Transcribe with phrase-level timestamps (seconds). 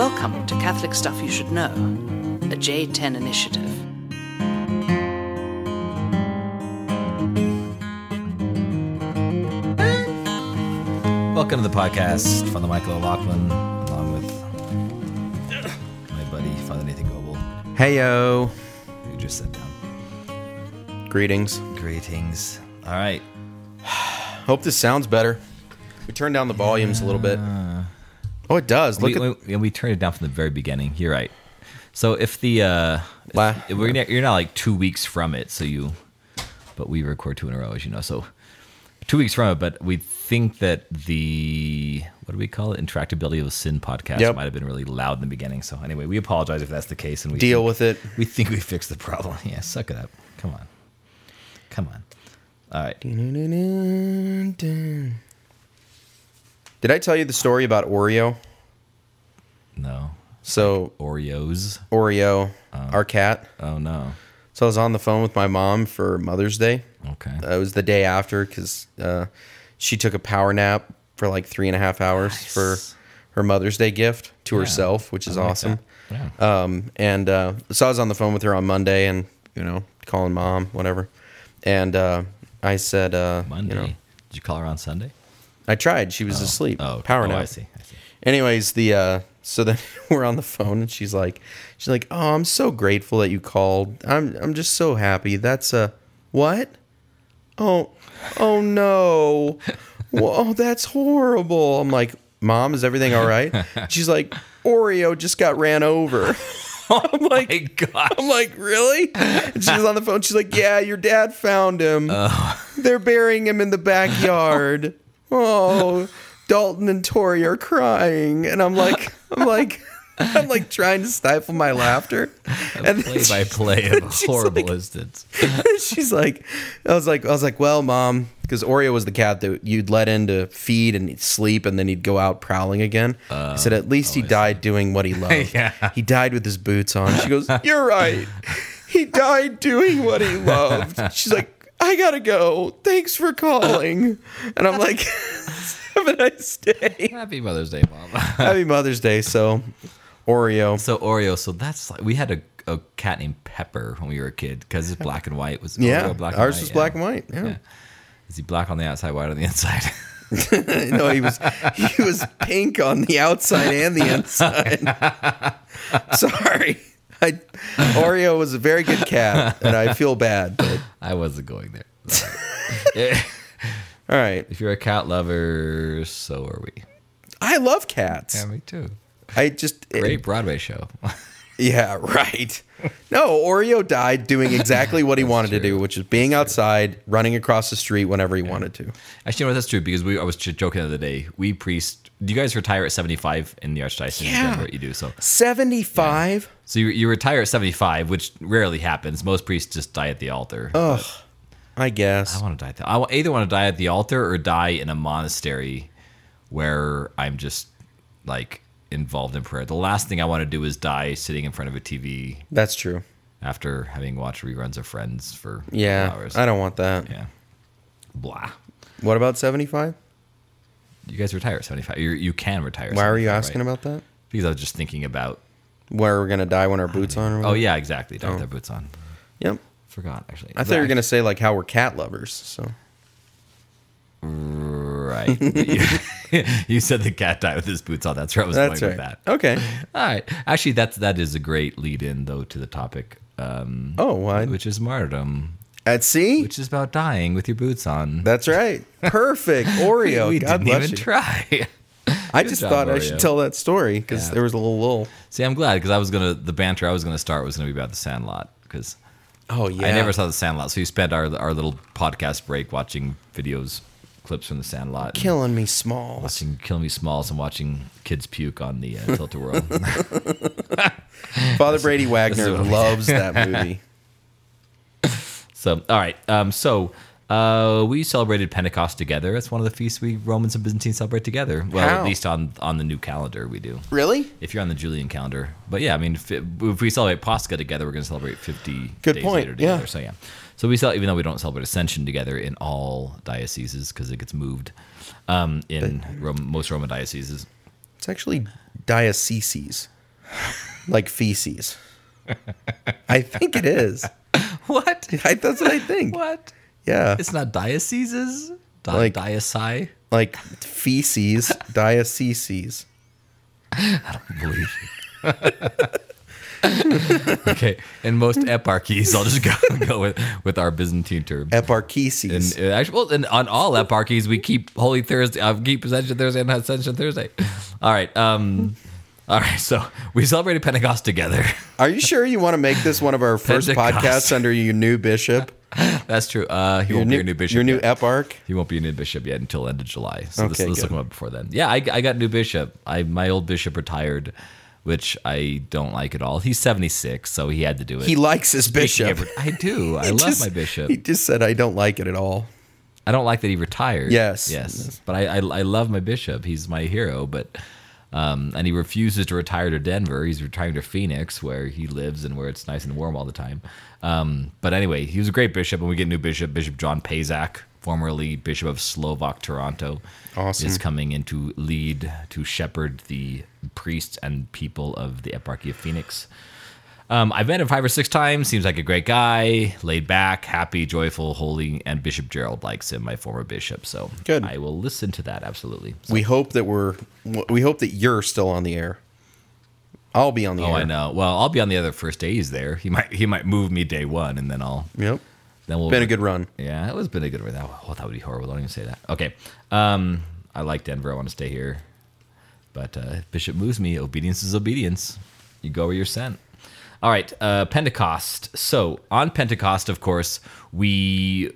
[0.00, 3.70] Welcome to Catholic Stuff You Should Know, a J10 initiative.
[11.36, 14.32] Welcome to the podcast, Father Michael O'Loughlin, along with
[16.10, 17.36] my buddy, Father Nathan Goebel,
[17.74, 18.48] Heyo.
[19.04, 21.08] who just sat down.
[21.10, 21.58] Greetings.
[21.76, 22.58] Greetings.
[22.86, 23.20] All right.
[23.82, 25.38] Hope this sounds better.
[26.06, 27.38] We turned down the volumes a little bit.
[28.50, 29.00] Oh, it does.
[29.00, 30.92] Look we, at we, and we turned it down from the very beginning.
[30.96, 31.30] You're right.
[31.92, 32.98] So if the uh,
[33.32, 35.92] La- if we're not, you're not like two weeks from it, so you,
[36.76, 38.00] but we record two in a row, as you know.
[38.00, 38.24] So
[39.06, 42.84] two weeks from it, but we think that the what do we call it?
[42.84, 44.36] Intractability of a sin podcast Yep.
[44.36, 45.62] might have been really loud in the beginning.
[45.62, 47.98] So anyway, we apologize if that's the case, and we deal think- with it.
[48.18, 49.36] We think we fixed the problem.
[49.44, 50.10] Yeah, suck it up.
[50.38, 50.66] Come on.
[51.70, 52.02] Come on.
[52.72, 53.00] All right.
[56.80, 58.36] Did I tell you the story about Oreo?
[59.80, 60.10] No.
[60.42, 61.78] So Oreos.
[61.90, 63.48] Oreo, our cat.
[63.60, 64.12] Oh no.
[64.52, 66.82] So I was on the phone with my mom for Mother's Day.
[67.12, 67.30] Okay.
[67.42, 69.26] Uh, it was the day after because uh,
[69.78, 72.52] she took a power nap for like three and a half hours Nice.
[72.52, 72.76] for
[73.32, 74.60] her Mother's Day gift to Yeah.
[74.60, 75.78] herself, which is like awesome.
[76.10, 76.32] that.
[76.40, 76.62] Yeah.
[76.62, 79.62] Um, and uh, so I was on the phone with her on Monday, and you
[79.62, 81.08] know, calling mom, whatever.
[81.62, 82.24] And uh,
[82.62, 83.74] I said, uh, Monday.
[83.74, 83.96] you know, Did
[84.32, 85.12] you call her on Sunday?
[85.68, 86.12] I tried.
[86.12, 86.82] She was asleep.
[86.82, 87.38] Oh, power oh, nap.
[87.38, 87.66] I see.
[87.78, 87.96] I see.
[88.24, 89.78] Anyways, the uh, so then
[90.10, 91.40] we're on the phone, and she's like,
[91.76, 94.04] she's like, oh, I'm so grateful that you called.
[94.06, 95.36] I'm I'm just so happy.
[95.36, 95.92] That's a
[96.30, 96.70] what?
[97.58, 97.90] Oh,
[98.38, 99.58] oh no.
[100.14, 101.80] oh that's horrible.
[101.80, 103.54] I'm like, mom, is everything all right?
[103.88, 106.36] She's like, Oreo just got ran over.
[106.90, 108.14] I'm oh like, My God.
[108.18, 109.14] I'm like, really?
[109.14, 110.22] And she's on the phone.
[110.22, 112.08] She's like, yeah, your dad found him.
[112.10, 112.66] Oh.
[112.76, 114.94] They're burying him in the backyard.
[115.30, 116.08] oh,
[116.50, 119.80] Dalton and Tori are crying, and I'm like, I'm like,
[120.18, 122.28] I'm like trying to stifle my laughter.
[122.74, 125.26] And Play by play of a horrible like- instance.
[125.78, 126.44] she's like,
[126.84, 129.90] I was like, I was like, well, mom, because Oreo was the cat that you'd
[129.90, 133.16] let in to feed and he'd sleep, and then he'd go out prowling again.
[133.30, 135.54] I oh, said, at least oh, he died doing what he loved.
[135.54, 135.92] Yeah.
[135.94, 137.16] He died with his boots on.
[137.20, 138.26] She goes, you're right.
[138.88, 141.12] He died doing what he loved.
[141.12, 142.70] She's like, I gotta go.
[142.82, 144.18] Thanks for calling.
[144.56, 145.06] And I'm like,
[145.94, 147.08] have a nice day.
[147.12, 148.08] Happy Mother's Day, Mom.
[148.10, 149.22] Happy Mother's Day.
[149.22, 149.62] So,
[150.26, 150.78] Oreo.
[150.78, 151.36] so Oreo.
[151.38, 154.60] So that's like we had a, a cat named Pepper when we were a kid
[154.60, 155.62] because it's black and white.
[155.62, 156.60] Was Yeah, Oreo black and ours white?
[156.60, 156.74] was Yeah.
[156.74, 157.24] black and white.
[157.32, 157.44] Yeah.
[157.44, 157.56] Yeah.
[158.28, 159.82] Is he black on the outside, white on the inside?
[160.92, 161.40] no, he was
[161.74, 164.78] he was pink on the outside and the inside.
[166.16, 166.78] Sorry.
[167.20, 167.32] I,
[167.98, 170.56] Oreo was a very good cat, and I feel bad.
[170.56, 171.84] But I wasn't going there.
[172.94, 173.20] Yeah.
[174.10, 176.82] All right, if you're a cat lover, so are we.
[177.40, 178.34] I love cats.
[178.34, 178.88] Yeah, me too.
[179.36, 180.88] I just eh, Great Broadway show.
[181.58, 182.60] yeah, right.
[183.10, 187.36] No, Oreo died doing exactly what he wanted to do, which is being outside, running
[187.36, 188.92] across the street whenever he wanted to.
[189.26, 189.54] Actually, you know what?
[189.54, 190.18] That's true because we.
[190.18, 191.28] I was joking the other day.
[191.36, 192.10] We priest.
[192.22, 194.24] Do you guys retire at 75 in the archdiocese?
[194.24, 194.56] Yeah.
[194.56, 194.68] Denver?
[194.72, 195.12] You do so.
[195.20, 196.50] Seventy-five.
[196.66, 199.24] So you, you retire at 75, which rarely happens.
[199.24, 200.70] Most priests just die at the altar.
[200.74, 201.04] Ugh.
[201.80, 202.36] I guess.
[202.36, 202.72] I want to die.
[202.72, 205.90] The, I either want to die at the altar or die in a monastery
[206.50, 207.68] where I'm just
[208.26, 209.64] like involved in prayer.
[209.64, 212.42] The last thing I want to do is die sitting in front of a TV
[212.50, 213.02] That's true.
[213.40, 216.36] after having watched reruns of Friends for Yeah, hours.
[216.36, 217.08] I don't want that.
[217.08, 217.26] Yeah.
[218.14, 218.50] Blah.
[219.00, 219.94] What about seventy-five?
[221.06, 221.96] You guys retire at 75.
[221.98, 222.92] you you can retire.
[222.92, 223.72] Why are you asking right?
[223.72, 224.02] about that?
[224.28, 225.40] Because I was just thinking about.
[225.88, 227.44] Where we're gonna die when our boots are on?
[227.44, 228.18] Oh yeah, exactly.
[228.18, 228.38] Die with oh.
[228.38, 228.90] their boots on.
[229.40, 229.58] Yep.
[229.90, 230.52] Forgot actually.
[230.56, 232.32] I thought you were gonna say like how we're cat lovers.
[232.32, 232.70] So
[234.22, 235.40] Right.
[236.32, 238.14] you, you said the cat died with his boots on.
[238.16, 239.08] That's where I was that's going right.
[239.08, 239.32] with that.
[239.32, 239.54] Okay.
[239.94, 240.24] All right.
[240.46, 244.44] Actually, that's that is a great lead in though to the topic, um, Oh, why?
[244.46, 246.42] which is martyrdom, At sea.
[246.42, 248.22] which is about dying with your boots on.
[248.22, 248.84] That's right.
[249.02, 249.68] Perfect.
[249.80, 250.28] Oreo.
[250.28, 250.96] we God didn't even you.
[250.96, 251.66] try.
[252.32, 254.34] I Good just job, thought I should tell that story because Yeah.
[254.34, 255.08] there was a little lull.
[255.30, 257.72] See, I'm glad because I was gonna the banter I was gonna start was gonna
[257.72, 258.96] be about the Sandlot because
[259.50, 259.88] Oh yeah.
[259.88, 260.70] I never saw the Sandlot.
[260.70, 263.80] So you spent our our little podcast break watching videos,
[264.24, 265.14] clips from the Sandlot.
[265.14, 266.20] and killing me small.
[266.20, 269.60] Watching Kill Me Smalls and watching kids puke on the uh, Tilt a Whirl.
[271.58, 273.80] Father Brady Wagner is what we- loves that movie.
[275.54, 276.16] So, all right.
[276.28, 276.92] Um, so
[277.30, 279.36] uh, we celebrated Pentecost together.
[279.36, 281.64] It's one of the feasts we Romans and Byzantines celebrate together.
[281.70, 281.98] Well, How?
[282.00, 283.80] at least on on the new calendar we do.
[283.90, 284.30] really?
[284.40, 287.56] If you're on the Julian calendar, but yeah, I mean, if, if we celebrate Pascha
[287.56, 289.82] together, we're going to celebrate 50 Good days point, later together.
[289.82, 289.86] yeah.
[289.86, 290.12] So yeah,
[290.56, 294.18] so we cel- even though we don't celebrate Ascension together in all dioceses because it
[294.18, 294.72] gets moved
[295.28, 297.46] um, in Rome, most Roman dioceses.
[297.98, 298.46] It's actually
[298.86, 299.88] dioceses,
[300.88, 301.76] like feces.
[303.08, 304.04] I think it is.
[304.66, 305.08] What?
[305.24, 306.14] I, that's what I think.
[306.14, 306.52] What?
[306.86, 308.52] Yeah, It's not dioceses?
[308.82, 309.88] Di- Like- diocese?
[310.10, 312.86] like feces, dioceses.
[313.72, 314.68] I don't believe
[315.22, 315.30] you.
[317.48, 319.52] okay, in most eparchies, I'll just go
[319.86, 321.48] go with, with our Byzantine term.
[321.50, 322.56] Eparcheses.
[322.58, 326.40] And actually, well, and on all eparchies, we keep Holy Thursday, uh, keep Ascension Thursday
[326.40, 327.28] and Ascension Thursday.
[327.80, 328.76] All right, um,
[329.28, 329.58] all right.
[329.58, 329.84] So
[330.14, 331.44] we celebrated Pentecost together.
[331.78, 334.04] Are you sure you want to make this one of our first Pentecost.
[334.04, 335.52] podcasts under your new bishop?
[336.06, 336.46] That's true.
[336.46, 337.54] Uh, he Your won't new, be a new bishop.
[337.54, 337.84] Your new yet.
[337.98, 338.32] eparch?
[338.46, 340.26] He won't be a new bishop yet until end of July.
[340.30, 340.90] So Okay, let's look good.
[340.90, 341.48] him up before then.
[341.50, 342.76] Yeah, I, I got a new bishop.
[342.86, 344.32] I my old bishop retired,
[344.82, 346.40] which I don't like at all.
[346.40, 348.06] He's seventy six, so he had to do it.
[348.06, 349.18] He likes his bishop.
[349.38, 349.96] I do.
[349.98, 350.90] I love just- my bishop.
[350.90, 352.46] He just said, I don't like it at all.
[353.06, 354.12] I don't like that he retired.
[354.12, 354.50] Yes.
[354.50, 356.44] yes, but I, I I love my bishop.
[356.44, 357.26] He's my hero.
[357.26, 357.56] But
[358.12, 360.24] um, and he refuses to retire to Denver.
[360.24, 363.32] He's retiring to Phoenix, where he lives and where it's nice and warm all the
[363.32, 363.62] time.
[364.02, 366.76] Um, but anyway, he was a great bishop, and we get a new bishop, Bishop
[366.76, 370.00] John Pazak, formerly Bishop of Slovak Toronto.
[370.36, 370.66] Awesome.
[370.66, 375.76] is coming in to lead to shepherd the priests and people of the Eparchy of
[375.76, 376.26] Phoenix.
[377.10, 378.46] Um, I've met him five or six times.
[378.46, 383.02] Seems like a great guy, laid back, happy, joyful, holy, and Bishop Gerald likes him,
[383.02, 383.84] my former bishop.
[383.84, 384.44] So Good.
[384.44, 385.96] I will listen to that absolutely.
[386.02, 386.94] So- We hope that we're,
[387.48, 388.98] we hope that you're still on the air.
[390.14, 390.82] I'll be on the oh, air.
[390.82, 391.12] I know.
[391.12, 392.76] Well, I'll be on the other first day he's there.
[392.76, 395.20] He might he might move me day one, and then I'll Yep.
[395.68, 396.48] then we'll Been a good run.
[396.58, 397.54] Yeah, it was been a good run.
[397.54, 398.48] That, oh, that would be horrible.
[398.48, 398.98] Don't even say that.
[399.08, 399.34] Okay.
[399.70, 400.22] Um,
[400.52, 401.12] I like Denver.
[401.12, 401.78] I want to stay here.
[402.72, 405.16] But uh, if Bishop moves me, obedience is obedience.
[405.62, 406.40] You go where you're sent.
[407.02, 408.56] All right, uh, Pentecost.
[408.56, 410.40] So on Pentecost, of course,
[410.72, 411.52] we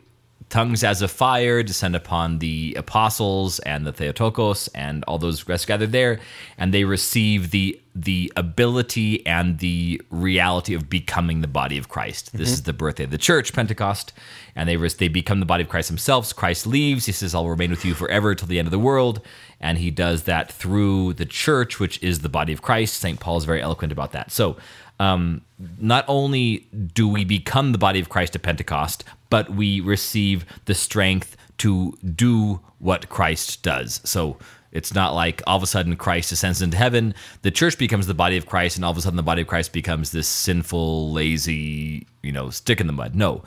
[0.49, 5.67] tongues as of fire descend upon the apostles and the Theotokos and all those rest
[5.67, 6.21] gathered there,
[6.57, 12.33] and they receive the the ability and the reality of becoming the body of Christ.
[12.33, 14.13] This is the birthday of the church, Pentecost,
[14.57, 16.33] and they they become the body of Christ themselves.
[16.33, 17.07] Christ leaves.
[17.07, 19.21] He says, "I'll remain with you forever till the end of the world,"
[19.61, 22.97] and he does that through the church, which is the body of Christ.
[22.97, 24.31] Saint Paul is very eloquent about that.
[24.31, 24.57] So
[25.01, 25.43] um,
[25.79, 30.75] not only do we become the body of Christ at Pentecost, but we receive the
[30.75, 34.01] strength to do what Christ does.
[34.05, 34.37] So
[34.73, 38.15] it's not like all of a sudden Christ ascends into heaven, the church becomes the
[38.15, 41.13] body of Christ, and all of a sudden the body of Christ becomes this sinful,
[41.13, 43.15] lazy, you know, stick in the mud.
[43.15, 43.45] No,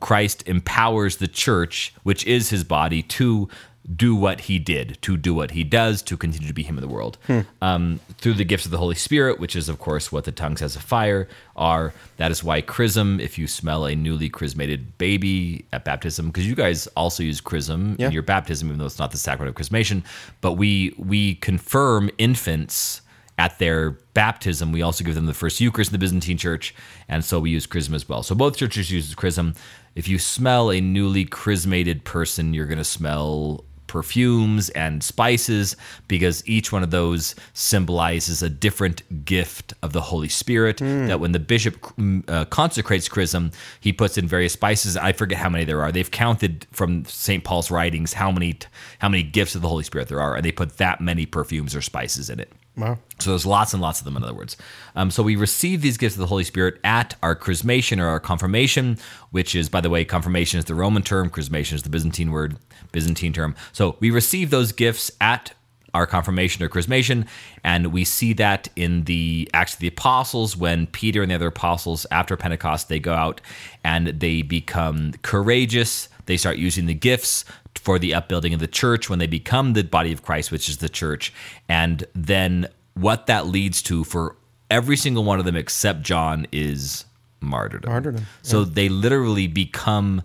[0.00, 3.48] Christ empowers the church, which is his body, to
[3.96, 6.82] do what he did, to do what he does, to continue to be him in
[6.82, 7.16] the world.
[7.62, 10.60] Um, through the gifts of the Holy Spirit, which is, of course, what the tongues
[10.60, 11.26] as a fire
[11.56, 11.94] are.
[12.18, 16.54] That is why chrism, if you smell a newly chrismated baby at baptism, because you
[16.54, 18.06] guys also use chrism Yeah.
[18.08, 20.02] in your baptism, even though it's not the sacrament of chrismation,
[20.42, 23.00] but we we confirm infants
[23.38, 24.72] at their baptism.
[24.72, 26.74] We also give them the first Eucharist in the Byzantine Church,
[27.08, 28.22] and so we use chrism as well.
[28.24, 29.54] So both churches use chrism.
[29.94, 35.76] If you smell a newly chrismated person, you're going to smell perfumes and spices
[36.06, 40.80] because each one of those symbolizes a different gift of the Holy Spirit.
[41.08, 43.50] That when the bishop mm, uh, consecrates chrism,
[43.80, 44.96] he puts in various spices.
[44.96, 45.90] I forget how many there are.
[45.90, 47.42] They've counted from St.
[47.42, 48.58] Paul's writings how many
[49.00, 51.74] how many gifts of the Holy Spirit there are, and they put that many perfumes
[51.74, 52.52] or spices in it.
[52.78, 52.98] Wow.
[53.18, 54.56] So there's lots and lots of them, in other words.
[54.94, 58.20] Um, so we receive these gifts of the Holy Spirit at our chrismation or our
[58.20, 58.98] confirmation,
[59.32, 62.56] which is, by the way, confirmation is the Roman term, chrismation is the Byzantine word,
[62.92, 63.56] Byzantine term.
[63.72, 65.52] So we receive those gifts at
[65.94, 67.26] our confirmation or chrismation,
[67.64, 71.48] and we see that in the Acts of the Apostles when Peter and the other
[71.48, 73.40] apostles, after Pentecost, they go out
[73.82, 76.08] and they become courageous.
[76.28, 79.82] They start using the gifts for the upbuilding of the church when they become the
[79.82, 81.32] body of Christ, which is the church.
[81.70, 84.36] And then what that leads to for
[84.70, 87.06] every single one of them except John is
[87.40, 87.90] martyrdom.
[87.90, 90.22] Martyrdom, So they literally become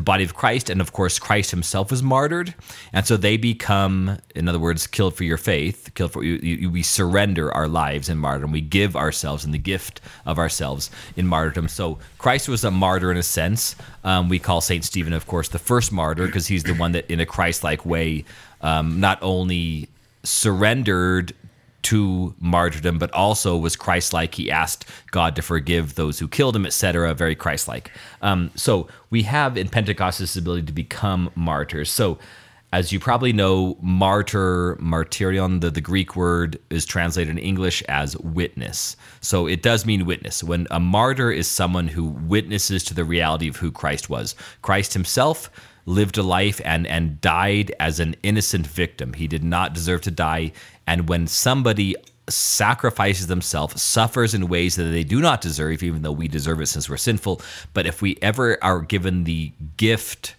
[0.00, 2.54] the body of Christ, and of course, Christ himself was martyred,
[2.90, 5.90] and so they become, in other words, killed for your faith.
[5.94, 6.36] Killed for you.
[6.36, 8.50] you we surrender our lives in martyrdom.
[8.50, 11.68] We give ourselves in the gift of ourselves in martyrdom.
[11.68, 13.76] So Christ was a martyr in a sense.
[14.02, 17.04] Um, we call Saint Stephen, of course, the first martyr because he's the one that,
[17.10, 18.24] in a Christ-like way,
[18.62, 19.90] um, not only
[20.22, 21.34] surrendered
[21.82, 24.34] to martyrdom, but also was Christ-like.
[24.34, 27.14] He asked God to forgive those who killed him, etc.
[27.14, 27.90] Very Christ-like.
[28.22, 31.90] Um, so we have in Pentecost this ability to become martyrs.
[31.90, 32.18] So,
[32.72, 38.16] as you probably know, martyr, martyrion, the, the Greek word is translated in English as
[38.18, 38.94] witness.
[39.20, 40.44] So it does mean witness.
[40.44, 44.92] When a martyr is someone who witnesses to the reality of who Christ was, Christ
[44.92, 45.50] himself
[45.86, 49.14] lived a life and and died as an innocent victim.
[49.14, 50.52] He did not deserve to die.
[50.90, 51.94] And when somebody
[52.28, 56.66] sacrifices themselves, suffers in ways that they do not deserve, even though we deserve it
[56.66, 57.40] since we're sinful.
[57.74, 60.34] But if we ever are given the gift,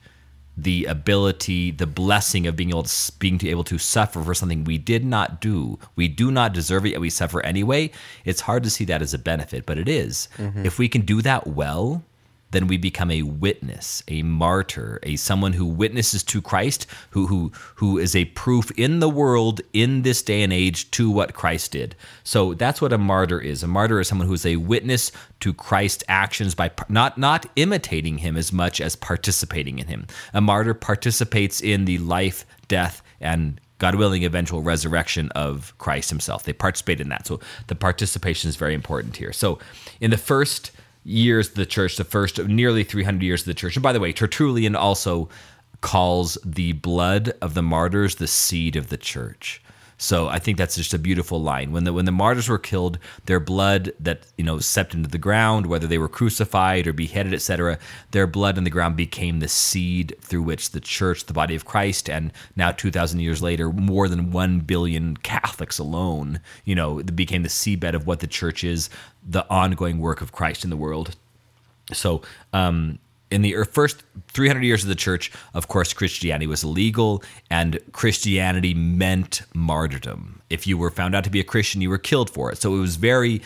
[0.58, 4.78] the ability, the blessing of being able to being able to suffer for something we
[4.78, 7.90] did not do, we do not deserve it, yet we suffer anyway.
[8.26, 10.28] It's hard to see that as a benefit, but it is.
[10.38, 10.66] Mm-hmm.
[10.66, 12.04] If we can do that well,
[12.52, 17.52] then we become a witness, a martyr, a someone who witnesses to Christ, who who
[17.76, 21.72] who is a proof in the world in this day and age to what Christ
[21.72, 21.96] did.
[22.24, 23.64] So that's what a martyr is.
[23.64, 28.20] A martyr is someone who is a witness to Christ's actions by not not imitating
[28.20, 30.08] him as much as participating in him.
[30.34, 36.44] A martyr participates in the life, death, and God willing, eventual resurrection of Christ himself.
[36.44, 37.26] They participate in that.
[37.26, 39.34] So the participation is very important here.
[39.34, 39.58] So
[40.00, 40.72] in the first
[41.04, 44.00] years of the church, the first nearly 300 years of the church, and by the
[44.00, 45.30] way, Tertullian also
[45.82, 49.62] calls the blood of the martyrs the seed of the church.
[50.02, 51.72] So I think that's just a beautiful line.
[51.72, 55.20] When the when the martyrs were killed, their blood that you know seeped into the
[55.20, 57.78] ground, whether they were crucified or beheaded, etc.,
[58.10, 61.66] their blood in the ground became the seed through which the church, the body of
[61.66, 67.04] Christ, and now two thousand years later, more than one billion Catholics alone, you know,
[67.04, 68.90] became the seedbed of what the church is,
[69.24, 71.16] the ongoing work of Christ in the world.
[71.94, 72.98] So, um,
[73.32, 77.80] in the er, first 300 years of the church, of course, Christianity was illegal, and
[77.94, 80.42] Christianity meant martyrdom.
[80.50, 82.58] If you were found out to be a Christian, you were killed for it.
[82.58, 83.42] So it was very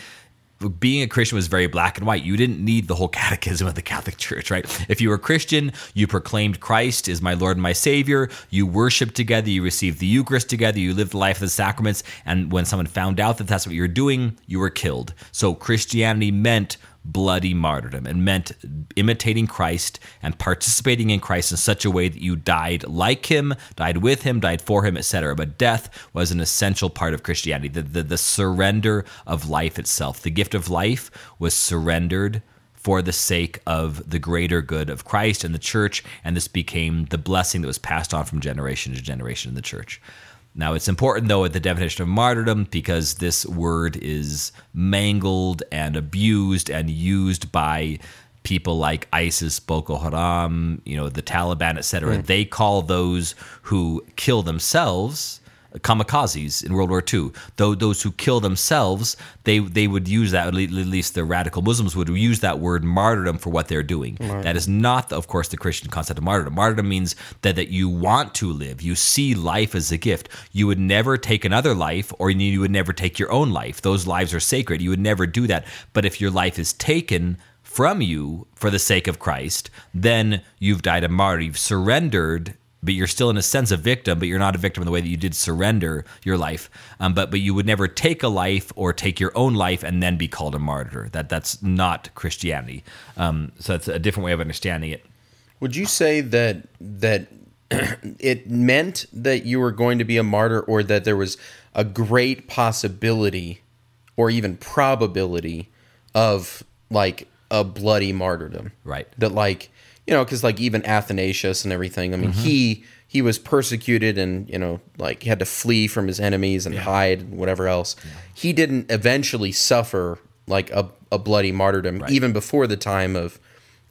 [0.80, 2.24] being a Christian was very black and white.
[2.24, 4.65] You didn't need the whole catechism of the Catholic Church, right?
[4.89, 8.30] If you were a Christian, you proclaimed Christ is my Lord and my Savior.
[8.50, 12.04] You worshiped together, you received the Eucharist together, you lived the life of the sacraments.
[12.25, 15.13] And when someone found out that that's what you're doing, you were killed.
[15.32, 18.51] So Christianity meant bloody martyrdom and meant
[18.95, 23.53] imitating Christ and participating in Christ in such a way that you died like him,
[23.75, 25.35] died with him, died for him, etc.
[25.35, 30.21] But death was an essential part of Christianity, the, the, the surrender of life itself.
[30.21, 32.41] The gift of life was surrendered
[32.74, 37.05] for the sake of the greater good of Christ and the church, and this became
[37.05, 40.00] the blessing that was passed on from generation to generation in the church.
[40.55, 45.97] Now, it's important, though, at the definition of martyrdom because this word is mangled and
[45.97, 48.00] abused and used by
[48.43, 52.15] people like ISIS, Boko Haram, you know, the Taliban, etc.
[52.15, 52.21] Hmm.
[52.21, 55.41] They call those who kill themselves
[55.79, 57.32] kamikazes in World War II.
[57.58, 60.48] Though those who kill themselves, they they would use that.
[60.48, 64.15] At least the radical Muslims would use that word martyrdom for what they're doing.
[64.20, 66.55] That is not, of course, the Christian concept of martyrdom.
[66.55, 68.82] Martyrdom means that that you want to live.
[68.82, 70.29] You see life as a gift.
[70.51, 73.82] You would never take another life, or you would never take your own life.
[73.82, 74.82] Those lives are sacred.
[74.82, 75.65] You would never do that.
[75.94, 80.82] But if your life is taken from you for the sake of Christ, then you've
[80.82, 81.44] died a martyr.
[81.44, 82.55] You've surrendered
[82.86, 84.92] but you're still in a sense a victim, but you're not a victim in the
[84.92, 86.70] way that you did surrender your life.
[87.00, 90.01] Um, but but you would never take a life or take your own life and
[90.01, 91.10] then be called a martyr.
[91.12, 92.84] That that's not Christianity.
[93.18, 95.06] Um, so that's a different way of understanding it.
[95.60, 97.27] Would you say that that
[97.72, 101.38] it meant that you were going to be a martyr, or that there was
[101.74, 103.62] a great possibility,
[104.15, 105.70] or even probability,
[106.13, 108.72] of like a bloody martyrdom?
[108.84, 109.08] Right.
[109.18, 109.72] That like
[110.07, 112.13] you know, because like even Athanasius and everything.
[112.13, 116.19] I mean, he he was persecuted and you know like had to flee from his
[116.19, 117.95] enemies and hide and whatever else.
[118.33, 123.39] He didn't eventually suffer like a, a bloody martyrdom even before the time of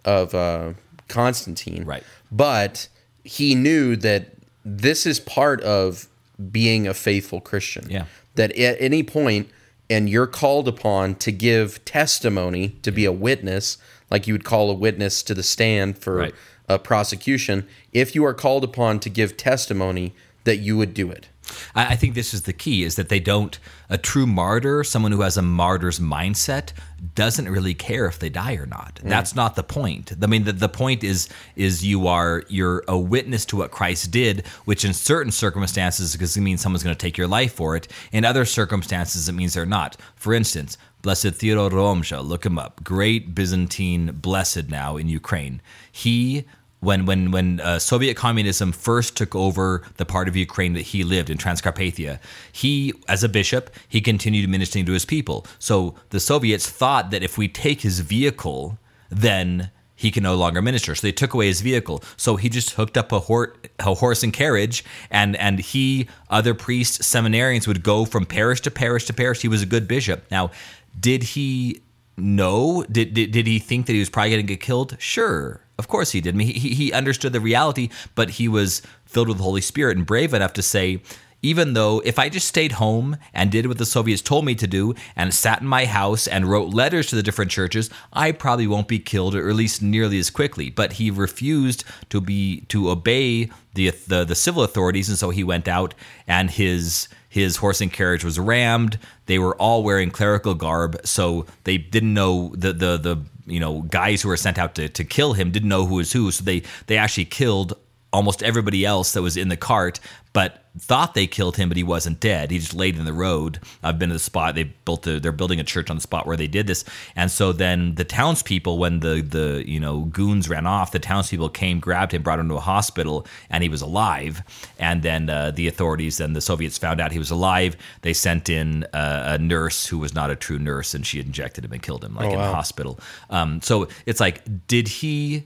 [0.04, 0.74] of uh,
[1.08, 1.84] Constantine.
[1.84, 2.02] Right.
[2.30, 2.88] But
[3.24, 6.08] he knew that this is part of
[6.50, 7.90] being a faithful Christian.
[7.90, 8.06] Yeah.
[8.34, 9.48] That at any point,
[9.88, 13.78] and you're called upon to give testimony, to be a witness,
[14.10, 16.34] like you would call a witness to the stand for Right.
[16.68, 17.66] a prosecution.
[17.92, 21.28] If you are called upon to give testimony, that you would do it.
[21.74, 23.58] I, think this is the key: is that they don't.
[23.90, 26.72] A true martyr, someone who has a martyr's mindset,
[27.14, 28.98] doesn't really care if they die or not.
[29.02, 29.10] Mm.
[29.10, 30.12] That's not the point.
[30.22, 34.10] I mean, the, the point is is you are you're a witness to what Christ
[34.10, 37.76] did, which in certain circumstances because it means someone's going to take your life for
[37.76, 37.88] it.
[38.10, 39.96] In other circumstances, it means they're not.
[40.16, 42.82] For instance, Blessed Theodore Romzha, look him up.
[42.82, 45.60] Great Byzantine blessed now in Ukraine.
[45.92, 46.46] He
[46.80, 51.04] when when when uh, Soviet communism first took over the part of Ukraine that he
[51.04, 52.20] lived in Transcarpathia,
[52.50, 55.46] he as a bishop he continued ministering to his people.
[55.58, 58.78] So the Soviets thought that if we take his vehicle,
[59.10, 60.94] then he can no longer minister.
[60.94, 62.02] So they took away his vehicle.
[62.16, 66.54] So he just hooked up a, hor- a horse and carriage, and and he, other
[66.54, 69.42] priests, seminarians would go from parish to parish to parish.
[69.42, 70.24] He was a good bishop.
[70.30, 70.50] Now,
[70.98, 71.80] did he
[72.16, 72.84] know?
[72.90, 74.96] Did did, did he think that he was probably going to get killed?
[74.98, 75.60] Sure.
[75.78, 76.34] Of course he did.
[76.34, 79.96] I mean, he, he understood the reality, but he was filled with the Holy Spirit
[79.96, 81.02] and brave enough to say,
[81.44, 84.66] even though if I just stayed home and did what the Soviets told me to
[84.66, 88.66] do and sat in my house and wrote letters to the different churches, I probably
[88.66, 90.70] won't be killed or at least nearly as quickly.
[90.70, 95.44] But he refused to be to obey the the, the civil authorities, and so he
[95.44, 95.92] went out
[96.26, 98.98] and his his horse and carriage was rammed.
[99.26, 103.82] They were all wearing clerical garb, so they didn't know the the the you know
[103.82, 106.30] guys who were sent out to, to kill him didn't know who was who.
[106.30, 107.74] So they they actually killed
[108.14, 109.98] almost everybody else that was in the cart,
[110.32, 112.50] but thought they killed him, but he wasn't dead.
[112.50, 113.60] He just laid in the road.
[113.82, 114.54] I've been to the spot.
[114.54, 116.84] They built a, they're building a church on the spot where they did this.
[117.14, 121.50] And so then the townspeople, when the the you know goons ran off, the townspeople
[121.50, 124.42] came, grabbed him, brought him to a hospital, and he was alive.
[124.78, 127.76] And then uh, the authorities and the Soviets found out he was alive.
[128.02, 131.64] They sent in uh, a nurse who was not a true nurse, and she injected
[131.64, 132.98] him and killed him, like Oh, in the hospital.
[133.30, 135.44] Um, so it's like, did he?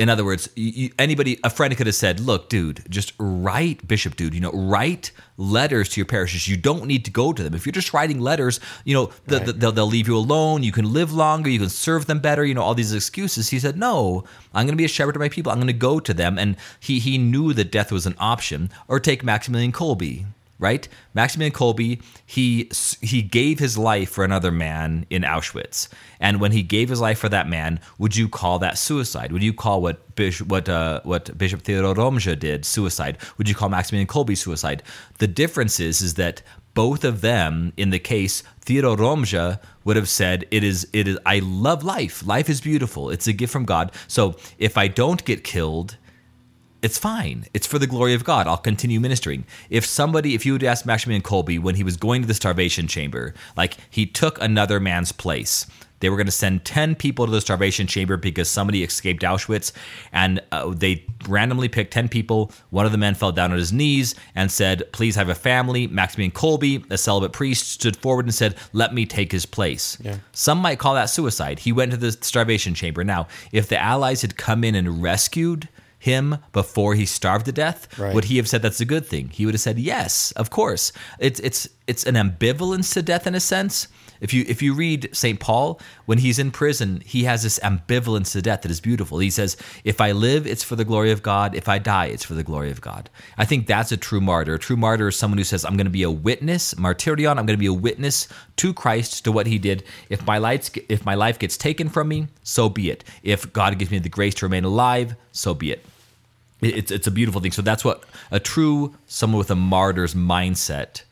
[0.00, 4.16] In other words, you, anybody, a friend could have said, "Look, dude, just write, Bishop,
[4.16, 4.32] dude.
[4.32, 6.48] You know, write letters to your parishes.
[6.48, 7.52] You don't need to go to them.
[7.52, 10.62] If you're just writing letters, you know, the, the, they'll, they'll leave you alone.
[10.62, 11.50] You can live longer.
[11.50, 12.46] You can serve them better.
[12.46, 15.18] You know, all these excuses." He said, "No, I'm going to be a shepherd to
[15.18, 15.52] my people.
[15.52, 18.70] I'm going to go to them." And he he knew that death was an option.
[18.88, 20.24] Or take Maximilian Kolbe
[20.60, 20.86] right?
[21.14, 25.88] Maximilian Kolbe, he he gave his life for another man in Auschwitz,
[26.20, 29.32] and when he gave his life for that man, would you call that suicide?
[29.32, 33.18] Would you call what Bishop what uh, what Bishop Theodor Romzha did suicide?
[33.38, 34.82] Would you call Maximilian Kolbe suicide?
[35.18, 36.42] The difference is is that
[36.74, 41.18] both of them, in the case, Theodor Romzha would have said, "It is, it is.
[41.26, 42.24] I love life.
[42.24, 43.10] Life is beautiful.
[43.10, 43.92] It's a gift from God.
[44.06, 45.96] So if I don't get killed."
[46.82, 47.46] It's fine.
[47.52, 48.46] It's for the glory of God.
[48.46, 49.44] I'll continue ministering.
[49.68, 52.86] If somebody, if you would ask Maximilian Kolbe when he was going to the starvation
[52.86, 55.66] chamber, like he took another man's place,
[56.00, 59.72] they were going to send 10 people to the starvation chamber because somebody escaped Auschwitz.
[60.12, 62.50] And uh, they randomly picked 10 people.
[62.70, 65.86] One of the men fell down on his knees and said, Please have a family.
[65.86, 69.98] Maximilian Kolbe, a celibate priest, stood forward and said, Let me take his place.
[70.32, 71.60] Some might call that suicide.
[71.60, 73.04] He went to the starvation chamber.
[73.04, 75.68] Now, if the Allies had come in and rescued,
[76.00, 78.12] him before he starved to death, Right.
[78.14, 79.28] would he have said that's a good thing?
[79.28, 80.92] He would have said yes, of course.
[81.20, 83.88] It's it's it's an ambivalence to death in a sense.
[84.20, 85.40] If you if you read St.
[85.40, 89.18] Paul, when he's in prison, he has this ambivalence to death that is beautiful.
[89.18, 91.54] He says, "If I live, it's for the glory of God.
[91.54, 94.54] If I die, it's for the glory of God." I think that's a true martyr.
[94.54, 97.38] A true martyr is someone who says, "I'm going to be a witness, martyrion.
[97.38, 99.82] I'm going to be a witness to Christ, to what He did.
[100.10, 103.02] If my life if my life gets taken from me, so be it.
[103.22, 105.84] If God gives me the grace to remain alive, so be it."
[106.60, 107.52] It- it's it's a beautiful thing.
[107.52, 111.02] So that's what a true someone with a martyr's mindset.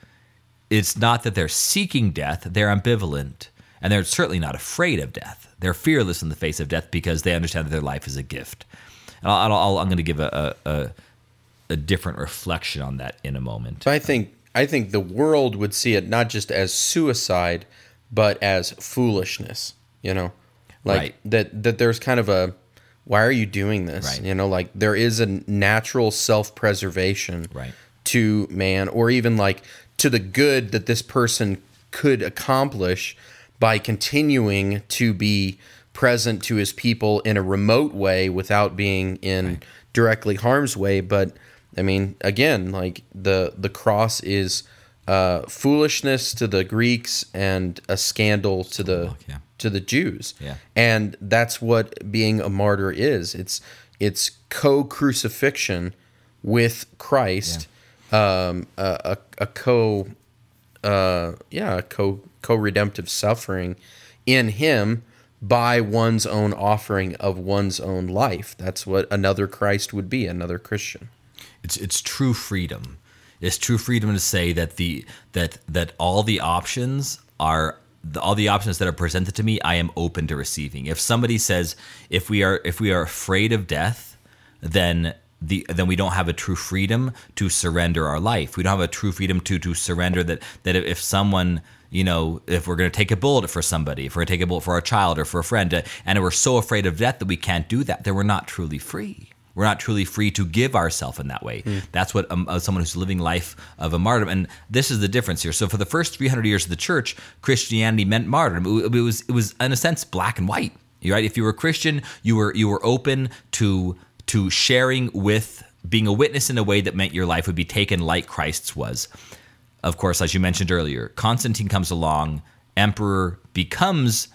[0.70, 3.48] It's not that they're seeking death; they're ambivalent,
[3.80, 5.54] and they're certainly not afraid of death.
[5.58, 8.22] They're fearless in the face of death because they understand that their life is a
[8.22, 8.64] gift.
[9.22, 10.90] And I'll, I'll, I'm going to give a, a, a
[11.70, 13.86] a different reflection on that in a moment.
[13.86, 17.66] I think I think the world would see it not just as suicide,
[18.12, 19.74] but as foolishness.
[20.02, 20.32] You know,
[20.84, 21.14] like Right.
[21.24, 22.54] that that there's kind of a
[23.04, 24.04] why are you doing this?
[24.06, 24.22] Right.
[24.22, 27.72] You know, like there is a natural self preservation Right.
[28.04, 29.62] to man, or even like
[29.98, 33.16] to the good that this person could accomplish
[33.60, 35.58] by continuing to be
[35.92, 39.60] present to his people in a remote way without being in
[39.92, 41.00] directly harm's way.
[41.00, 41.36] But
[41.76, 44.62] I mean, again, like the the cross is
[45.08, 49.38] uh, foolishness to the Greeks and a scandal to the yeah.
[49.58, 50.34] to the Jews.
[50.38, 50.56] Yeah.
[50.76, 53.34] And that's what being a martyr is.
[53.34, 53.60] It's
[53.98, 55.94] it's co-crucifixion
[56.42, 57.66] with Christ,
[58.12, 60.08] um, a, a, a co,
[60.82, 63.76] uh, yeah, a co co-redemptive suffering
[64.26, 65.02] in Him
[65.40, 68.56] by one's own offering of one's own life.
[68.58, 71.10] That's what another Christ would be, another Christian.
[71.62, 72.98] It's it's true freedom.
[73.40, 78.34] It's true freedom to say that the that that all the options are the, all
[78.34, 80.86] the options that are presented to me, I am open to receiving.
[80.86, 81.76] If somebody says
[82.10, 84.16] if we are if we are afraid of death,
[84.60, 88.56] then the then we don't have a true freedom to surrender our life.
[88.56, 92.42] We don't have a true freedom to to surrender that that if, someone you know
[92.46, 94.46] if we're going to take a bullet for somebody, if we're going to take a
[94.46, 97.18] bullet for our child or for a friend, uh, and we're so afraid of death
[97.20, 99.30] that we can't do that, then we're not truly free.
[99.54, 101.62] We're not truly free to give ourselves in that way.
[101.90, 104.28] That's what um, someone who's living life of a martyr.
[104.28, 105.52] and this is the difference here.
[105.52, 108.84] So, for the first 300 years of the church, Christianity meant martyrdom.
[108.84, 110.74] It, was, it was in a sense, black and white.
[111.04, 111.24] Right.
[111.24, 113.96] If you were a Christian, you were you were open to
[114.28, 117.64] to sharing with being a witness in a way that meant your life would be
[117.64, 119.08] taken like Christ's was.
[119.82, 122.42] Of course, as you mentioned earlier, Constantine comes along,
[122.76, 124.28] emperor becomes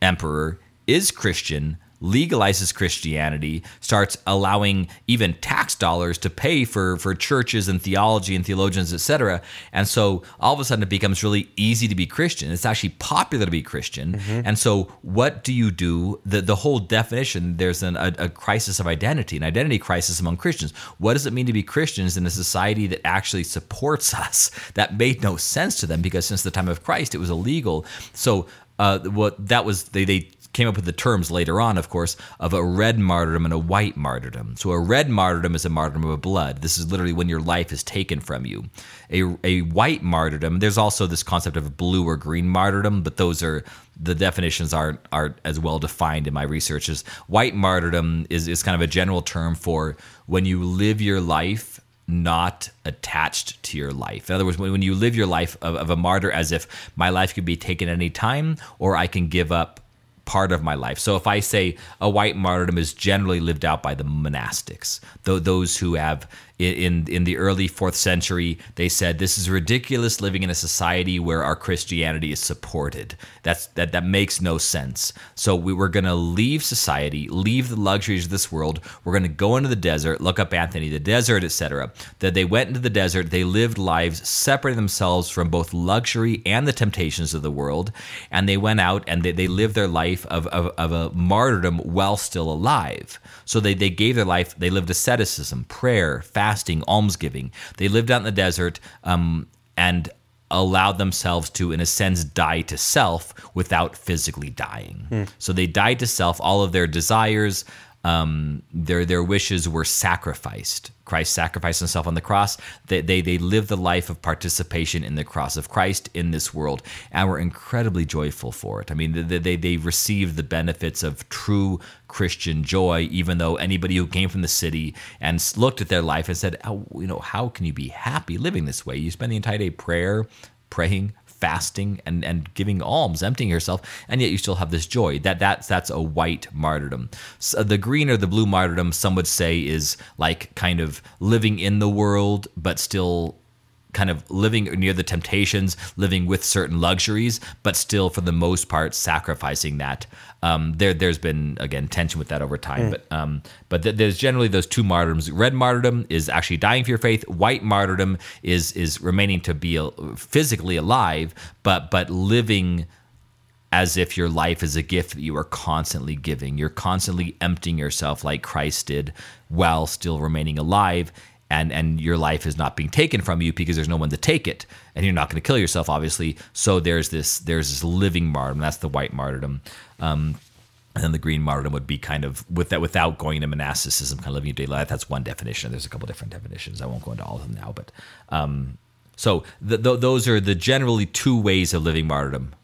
[0.00, 7.68] emperor, is Christian, legalizes Christianity, starts allowing even tax dollars to pay for for churches
[7.68, 9.40] and theology and theologians, etc.
[9.72, 12.50] And so all of a sudden it becomes really easy to be Christian.
[12.50, 14.16] It's actually popular to be Christian.
[14.44, 16.20] And so what do you do?
[16.26, 20.36] The the whole definition there's an, a, a crisis of identity, an identity crisis among
[20.36, 20.72] Christians.
[20.98, 24.50] What does it mean to be Christians in a society that actually supports us?
[24.74, 27.86] That made no sense to them because since the time of Christ it was illegal.
[28.12, 28.46] So
[28.78, 32.16] uh, what that was they they came up with the terms later on, of course,
[32.38, 34.54] of a red martyrdom and a white martyrdom.
[34.56, 36.62] So a red martyrdom is a martyrdom of blood.
[36.62, 38.64] This is literally when your life is taken from you.
[39.10, 43.42] A, a white martyrdom, there's also this concept of blue or green martyrdom, but those
[43.42, 43.64] are
[44.00, 48.62] the definitions aren't aren't as well defined in my research as white martyrdom is, is
[48.62, 53.92] kind of a general term for when you live your life not attached to your
[53.92, 54.28] life.
[54.28, 56.90] In other words, when, when you live your life of, of a martyr as if
[56.96, 59.80] my life could be taken any time or I can give up
[60.24, 60.98] part of my life.
[60.98, 65.38] So if I say a white martyrdom is generally lived out by the monastics, though
[65.38, 70.42] those who have in in the early fourth century, they said this is ridiculous living
[70.42, 73.16] in a society where our Christianity is supported.
[73.42, 75.12] That's that that makes no sense.
[75.34, 78.80] So we were going to leave society, leave the luxuries of this world.
[79.04, 80.20] We're going to go into the desert.
[80.20, 81.92] Look up Anthony, the desert, etc.
[82.20, 83.30] That they went into the desert.
[83.30, 87.92] They lived lives separating themselves from both luxury and the temptations of the world,
[88.30, 91.78] and they went out and they, they lived their life of, of, of a martyrdom
[91.78, 93.18] while still alive.
[93.44, 96.41] So they, they gave their life, they lived asceticism, prayer, fasting,
[96.88, 97.50] almsgiving.
[97.76, 100.08] They lived out in the desert um, and
[100.50, 105.06] allowed themselves to, in a sense, die to self without physically dying.
[105.38, 106.40] So they died to self.
[106.40, 107.64] All of their desires,
[108.04, 110.90] um, their their wishes were sacrificed.
[111.04, 112.56] Christ sacrificed himself on the cross.
[112.86, 116.54] They, they they lived the life of participation in the cross of Christ in this
[116.54, 118.90] world, and were incredibly joyful for it.
[118.90, 123.96] I mean, they they, they received the benefits of true Christian joy, even though anybody
[123.96, 127.18] who came from the city and looked at their life and said, oh, you know,
[127.18, 128.96] how can you be happy living this way?
[128.96, 130.26] You spend the entire day prayer,
[130.70, 131.12] praying,
[131.42, 135.18] fasting and and giving alms, emptying yourself, and yet you still have this joy.
[135.18, 137.10] That that's that's a white martyrdom.
[137.40, 141.02] So uh, the green or the blue martyrdom, some would say, is like kind of
[141.18, 143.41] living in the world, but still
[143.92, 148.68] kind of living near the temptations, living with certain luxuries, but still for the most
[148.68, 150.06] part sacrificing that.
[150.42, 154.18] Um, there, there's been again tension with that over time, but um, but th- there's
[154.18, 155.30] generally those two martyrdoms.
[155.30, 157.28] Red martyrdom is actually dying for your faith.
[157.28, 159.78] White martyrdom is is remaining to be
[160.16, 162.86] physically alive, but but living
[163.72, 166.58] as if your life is a gift that you are constantly giving.
[166.58, 169.14] You're constantly emptying yourself like Christ did
[169.48, 171.10] while still remaining alive.
[171.52, 174.16] And, and your life is not being taken from you because there's no one to
[174.16, 176.38] take it, and you're not going to kill yourself, obviously.
[176.54, 178.60] So there's this there's this living martyrdom.
[178.60, 179.60] That's the white martyrdom,
[180.00, 180.36] um,
[180.94, 184.18] and then the green martyrdom would be kind of with that without going to monasticism,
[184.18, 184.88] kind of living a daily life.
[184.88, 185.72] That's one definition.
[185.72, 186.80] There's a couple different definitions.
[186.80, 187.92] I won't go into all of them now, but
[188.30, 188.78] um,
[189.16, 192.54] so th- th- those are the generally two ways of living martyrdom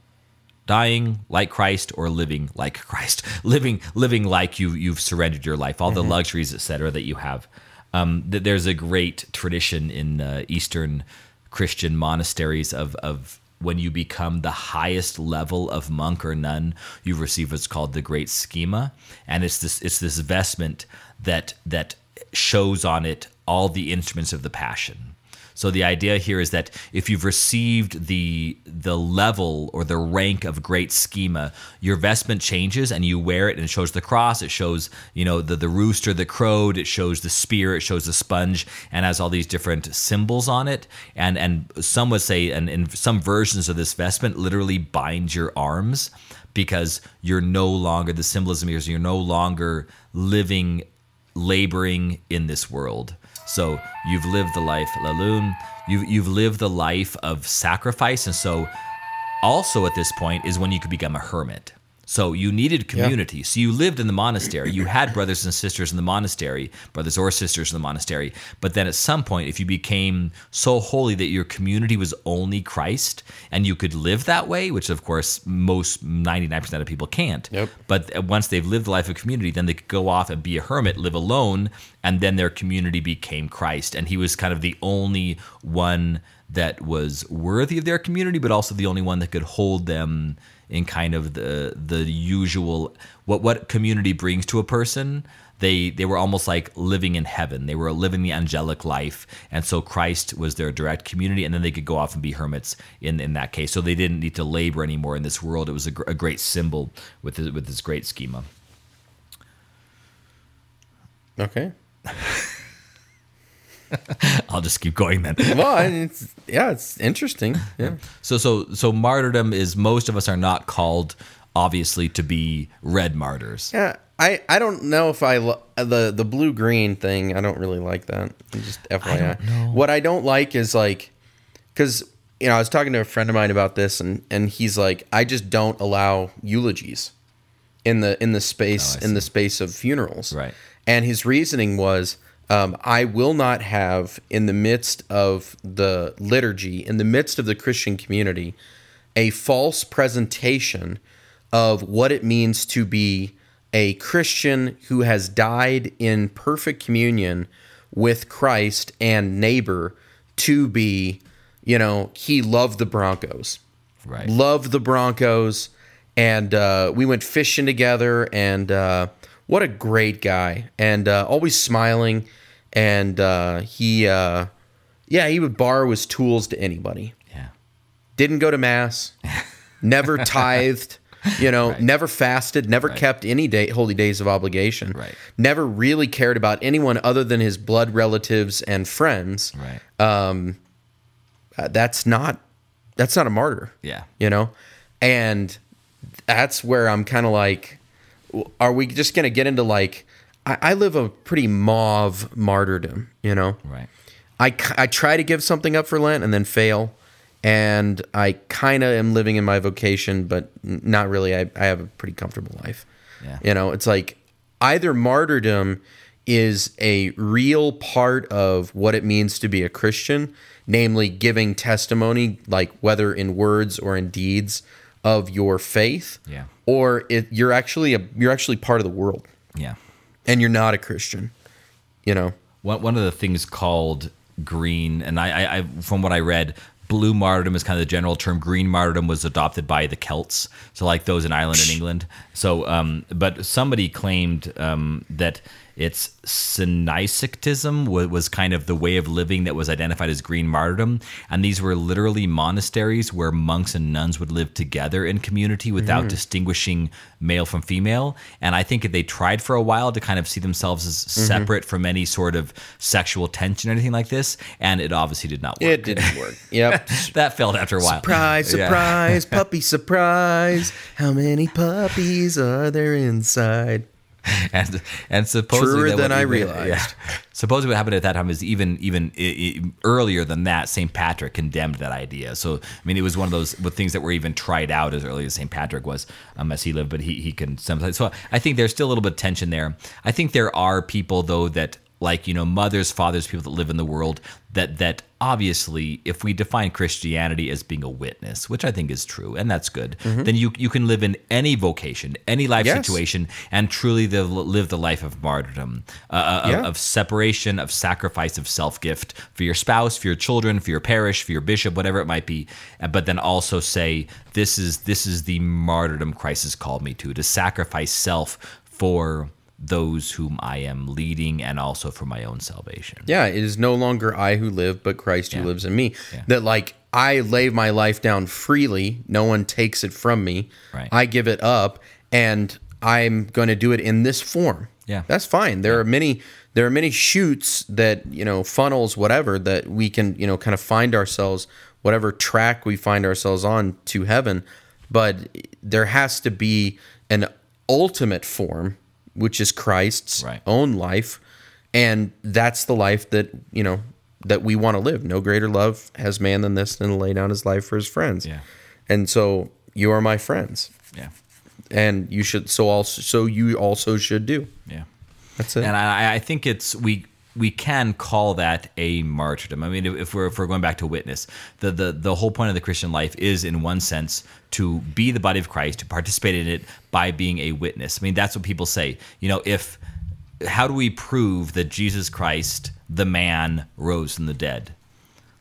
[0.67, 5.83] dying like Christ or living like Christ, living living like you you've surrendered your life,
[5.83, 6.91] all the luxuries, etc.
[6.91, 7.47] that you have.
[7.93, 11.05] Um, th- there's a great tradition in uh, Eastern
[11.51, 17.17] Christian monasteries of of when you become the highest level of monk or nun, you
[17.17, 18.93] receive what's called the Great Schema,
[19.27, 20.87] and it's this it's this vestment
[21.21, 21.95] that that
[22.33, 25.15] shows on it all the instruments of the Passion.
[25.59, 30.45] So the idea here is that if you've received the the level or the rank
[30.45, 34.41] of great schema, your vestment changes and you wear it and it shows the cross,
[34.41, 38.05] it shows, you know, the, the rooster that crowed, it shows the spear, it shows
[38.05, 40.87] the sponge, and has all these different symbols on it.
[41.17, 45.53] And and some would say and in some versions of this vestment literally binds your
[45.57, 46.13] arms
[46.55, 50.85] because you're no longer the symbolism is you're no longer living
[51.35, 53.17] laboring in this world.
[53.49, 55.57] So you've lived the life, Laloon.
[55.89, 58.69] You've you've lived the life of sacrifice, and so
[59.43, 61.73] also at this point is when you could become a hermit.
[62.09, 63.43] So you needed community.
[63.43, 64.71] So you lived in the monastery.
[64.71, 68.33] You had brothers and sisters in the monastery, brothers or sisters in the monastery.
[68.63, 72.63] But then at some point, if you became so holy that your community was only
[72.63, 77.47] Christ and you could live that way, which of course most 99% of people can't.
[77.53, 77.69] Yep.
[77.89, 80.57] But once they've lived the life of community, then they could go off and be
[80.57, 81.69] a hermit, live alone,
[82.03, 83.95] and then their community became Christ.
[83.95, 88.51] And he was kind of the only one that was worthy of their community, but
[88.51, 93.43] also the only one that could hold them in kind of the the usual what
[93.43, 95.25] what community brings to a person.
[95.61, 97.67] They they were almost like living in heaven.
[97.67, 101.63] They were living the angelic life, and so Christ was their direct community, and then
[101.63, 103.73] they could go off and be hermits in in that case.
[103.73, 105.69] So they didn't need to labor anymore in this world.
[105.69, 106.91] It was a, gr- a great symbol
[107.23, 108.45] with this, with this great schema.
[111.41, 111.73] Okay.
[114.49, 115.37] I'll just keep going then.
[115.57, 117.57] Well, it's, yeah, it's interesting.
[117.79, 117.97] Yeah.
[118.23, 121.17] So so so martyrdom is most of us are not called
[121.57, 123.71] obviously to be red martyrs.
[123.75, 123.97] Yeah.
[124.21, 127.37] I, I don't know if I lo- the the blue green thing.
[127.37, 128.33] I don't really like that.
[128.51, 129.41] Just FYI.
[129.47, 129.71] know.
[129.73, 131.11] What I don't like is like
[131.73, 132.03] because
[132.41, 134.77] you know I was talking to a friend of mine about this and and he's
[134.77, 137.13] like I just don't allow eulogies
[137.85, 140.33] in the in the oh, space Oh, in the space of funerals.
[140.33, 140.55] Right.
[140.87, 142.17] And his reasoning was
[142.51, 147.47] um, I will not have in the midst of the liturgy in the midst of
[147.47, 148.55] the Christian community
[149.17, 150.99] a false presentation
[151.53, 153.35] of what it means to be
[153.73, 157.49] a Christian who has died in perfect communion
[157.95, 159.95] with Christ and neighbor
[160.37, 161.21] to be,
[161.65, 163.59] you know, he loved the Broncos.
[164.05, 164.29] Right.
[164.29, 165.71] Loved the Broncos.
[166.17, 168.29] And uh, we went fishing together.
[168.33, 169.09] And uh,
[169.47, 170.71] what a great guy.
[170.79, 172.27] And uh, always smiling.
[172.73, 174.47] And uh, he, uh,
[175.09, 177.49] yeah, he would borrow his tools to anybody Yeah.
[178.17, 179.13] didn't go to mass,
[179.83, 180.99] never tithed,
[181.41, 185.15] you know, never fasted, never kept any day, holy days of obligation, Right.
[185.39, 189.53] never really cared about anyone other than his blood relatives and friends.
[189.57, 189.81] Right.
[191.57, 192.41] Uh, that's not
[192.97, 194.05] that's not a martyr, yeah.
[194.19, 194.51] you know,
[195.01, 195.57] and
[196.27, 197.79] that's where I'm kind of like,
[198.61, 200.05] are we just gonna get into like?
[200.49, 203.57] I, I live a pretty mauve martyrdom, you know.
[203.65, 203.89] Right.
[204.41, 206.95] I, I try to give something up for Lent and then fail.
[207.45, 211.37] And I kind of am living in my vocation, but not really.
[211.37, 212.85] I, I have a pretty comfortable life.
[213.23, 213.39] Yeah.
[213.45, 214.17] You know, it's like
[214.61, 215.81] either martyrdom
[216.27, 220.35] is a real part of what it means to be a Christian,
[220.67, 224.63] namely giving testimony, like whether in words or in deeds,
[225.05, 226.19] of your faith.
[226.27, 226.45] Yeah.
[226.67, 229.75] Or it, you're actually a you're actually part of the world, Yeah.
[230.29, 231.33] And you're not a Christian.
[232.05, 232.35] You know.
[232.63, 234.11] One one of the things called
[234.45, 236.55] green, and I, I, from what I read,
[236.89, 238.39] blue martyrdom is kind of the general term.
[238.39, 242.07] Green martyrdom was adopted by the Celts, so like those in Ireland and England.
[242.35, 245.41] So, um, but somebody claimed um, that
[245.79, 250.49] it's Syneisaktism was, was kind of the way of living that was identified as green
[250.49, 250.99] martyrdom,
[251.31, 256.05] and these were literally monasteries where monks and nuns would live together in community without
[256.05, 256.09] mm.
[256.09, 258.17] distinguishing male from female.
[258.41, 261.21] And I think they tried for a while to kind of see themselves as mm-hmm.
[261.21, 265.43] separate from any sort of sexual tension or anything like this, and it obviously did
[265.43, 265.71] not work.
[265.71, 266.35] It didn't work.
[266.51, 266.89] Yep.
[267.15, 268.01] that failed after a while.
[268.01, 268.67] Surprise, Yeah.
[268.67, 270.73] surprise, puppy surprise.
[270.97, 273.85] How many puppies are there inside?
[274.53, 276.95] and and supposedly Truer than what I even- realized.
[277.33, 279.21] Supposedly, what happened at that time is even even i-
[279.59, 280.69] i- earlier than that.
[280.69, 282.35] Saint Patrick condemned that idea.
[282.37, 285.05] So I mean, it was one of those things that were even tried out as
[285.05, 286.91] early as Saint Patrick was, um, as he lived.
[286.91, 287.97] But he he can sympathize.
[287.97, 289.77] So I think there's still a little bit of tension there.
[290.05, 293.71] I think there are people though that like you know mothers, fathers, people that live
[293.71, 294.21] in the world
[294.53, 299.05] that that obviously if we define Christianity as being a witness, which I think is
[299.05, 302.77] true, and that's good, then you you can live in any vocation, any life Mm-hmm.
[302.77, 302.87] Yes.
[302.87, 306.63] situation, and truly the, live the life of martyrdom, uh, of- Yeah.
[306.67, 310.81] of, separation, of sacrifice, of self gift for your spouse, for your children, for your
[310.81, 312.47] parish, for your bishop, whatever it might be.
[312.81, 316.95] Uh, But then also say this is this is the martyrdom Christ has called me
[316.95, 322.41] to to sacrifice self for those whom I am leading and also for my own
[322.41, 323.03] salvation.
[323.07, 325.47] Yeah, it is no longer I who live, but Christ who Yeah.
[325.47, 325.95] lives in me.
[326.13, 326.23] Yeah.
[326.29, 330.49] That like I lay my life down freely, no one takes it from me.
[330.73, 330.89] Right.
[330.93, 331.81] I give it up
[332.13, 334.69] and I'm going to do it in this form.
[334.87, 335.03] Yeah.
[335.09, 335.63] That's fine.
[335.63, 336.23] There are many
[336.55, 340.55] there are many shoots that, you know, funnels whatever that we can, you know, kind
[340.55, 341.47] of find ourselves
[341.83, 344.43] whatever track we find ourselves on to heaven,
[344.91, 345.29] but
[345.63, 346.79] there has to be
[347.11, 347.27] an
[347.69, 348.77] ultimate form
[349.19, 350.41] which is Christ's Right.
[350.47, 351.21] own life
[351.75, 353.81] and that's the life that you know
[354.27, 357.13] that we want to live no greater love has man than this than to lay
[357.13, 358.41] down his life for his friends Yeah.
[358.89, 361.09] and so you are my friends Yeah.
[361.71, 364.85] and you should so also so you also should do Yeah.
[365.37, 367.05] that's it And I, I think it's we
[367.39, 369.63] we can call that a martyrdom.
[369.63, 371.27] I mean, if we're if we're going back to witness,
[371.61, 375.11] the the the whole point of the Christian life is, in one sense, to be
[375.11, 377.99] the body of Christ, to participate in it by being a witness.
[378.01, 378.99] I mean, that's what people say.
[379.21, 379.79] You know, if
[380.47, 384.73] how do we prove that Jesus Christ, the man, rose from the dead?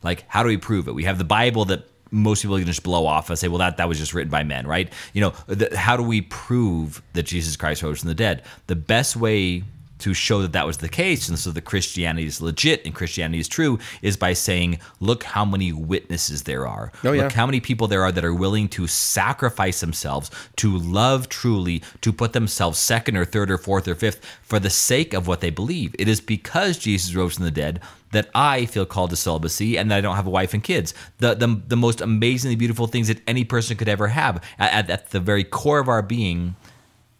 [0.03, 0.93] Like, how do we prove it?
[0.93, 3.77] We have the Bible that most people can just blow off and say, well, that,
[3.77, 4.91] that was just written by men, right?
[5.13, 8.43] You know, the, how do we prove that Jesus Christ rose from the dead?
[8.67, 9.63] The best way
[9.99, 13.39] to show that that was the case and so that Christianity is legit and Christianity
[13.39, 16.91] is true is by saying, look how many witnesses there are.
[17.03, 17.23] Oh, yeah.
[17.23, 21.81] Look how many people there are that are willing to sacrifice themselves, to love truly,
[22.01, 25.41] to put themselves second or third or fourth or fifth for the sake of what
[25.41, 25.95] they believe.
[25.97, 27.81] It is because Jesus rose from the dead
[28.11, 30.93] that I feel called to celibacy and that I don't have a wife and kids.
[31.19, 34.43] The the, the most amazingly beautiful things that any person could ever have.
[34.57, 36.55] At, at, at the very core of our being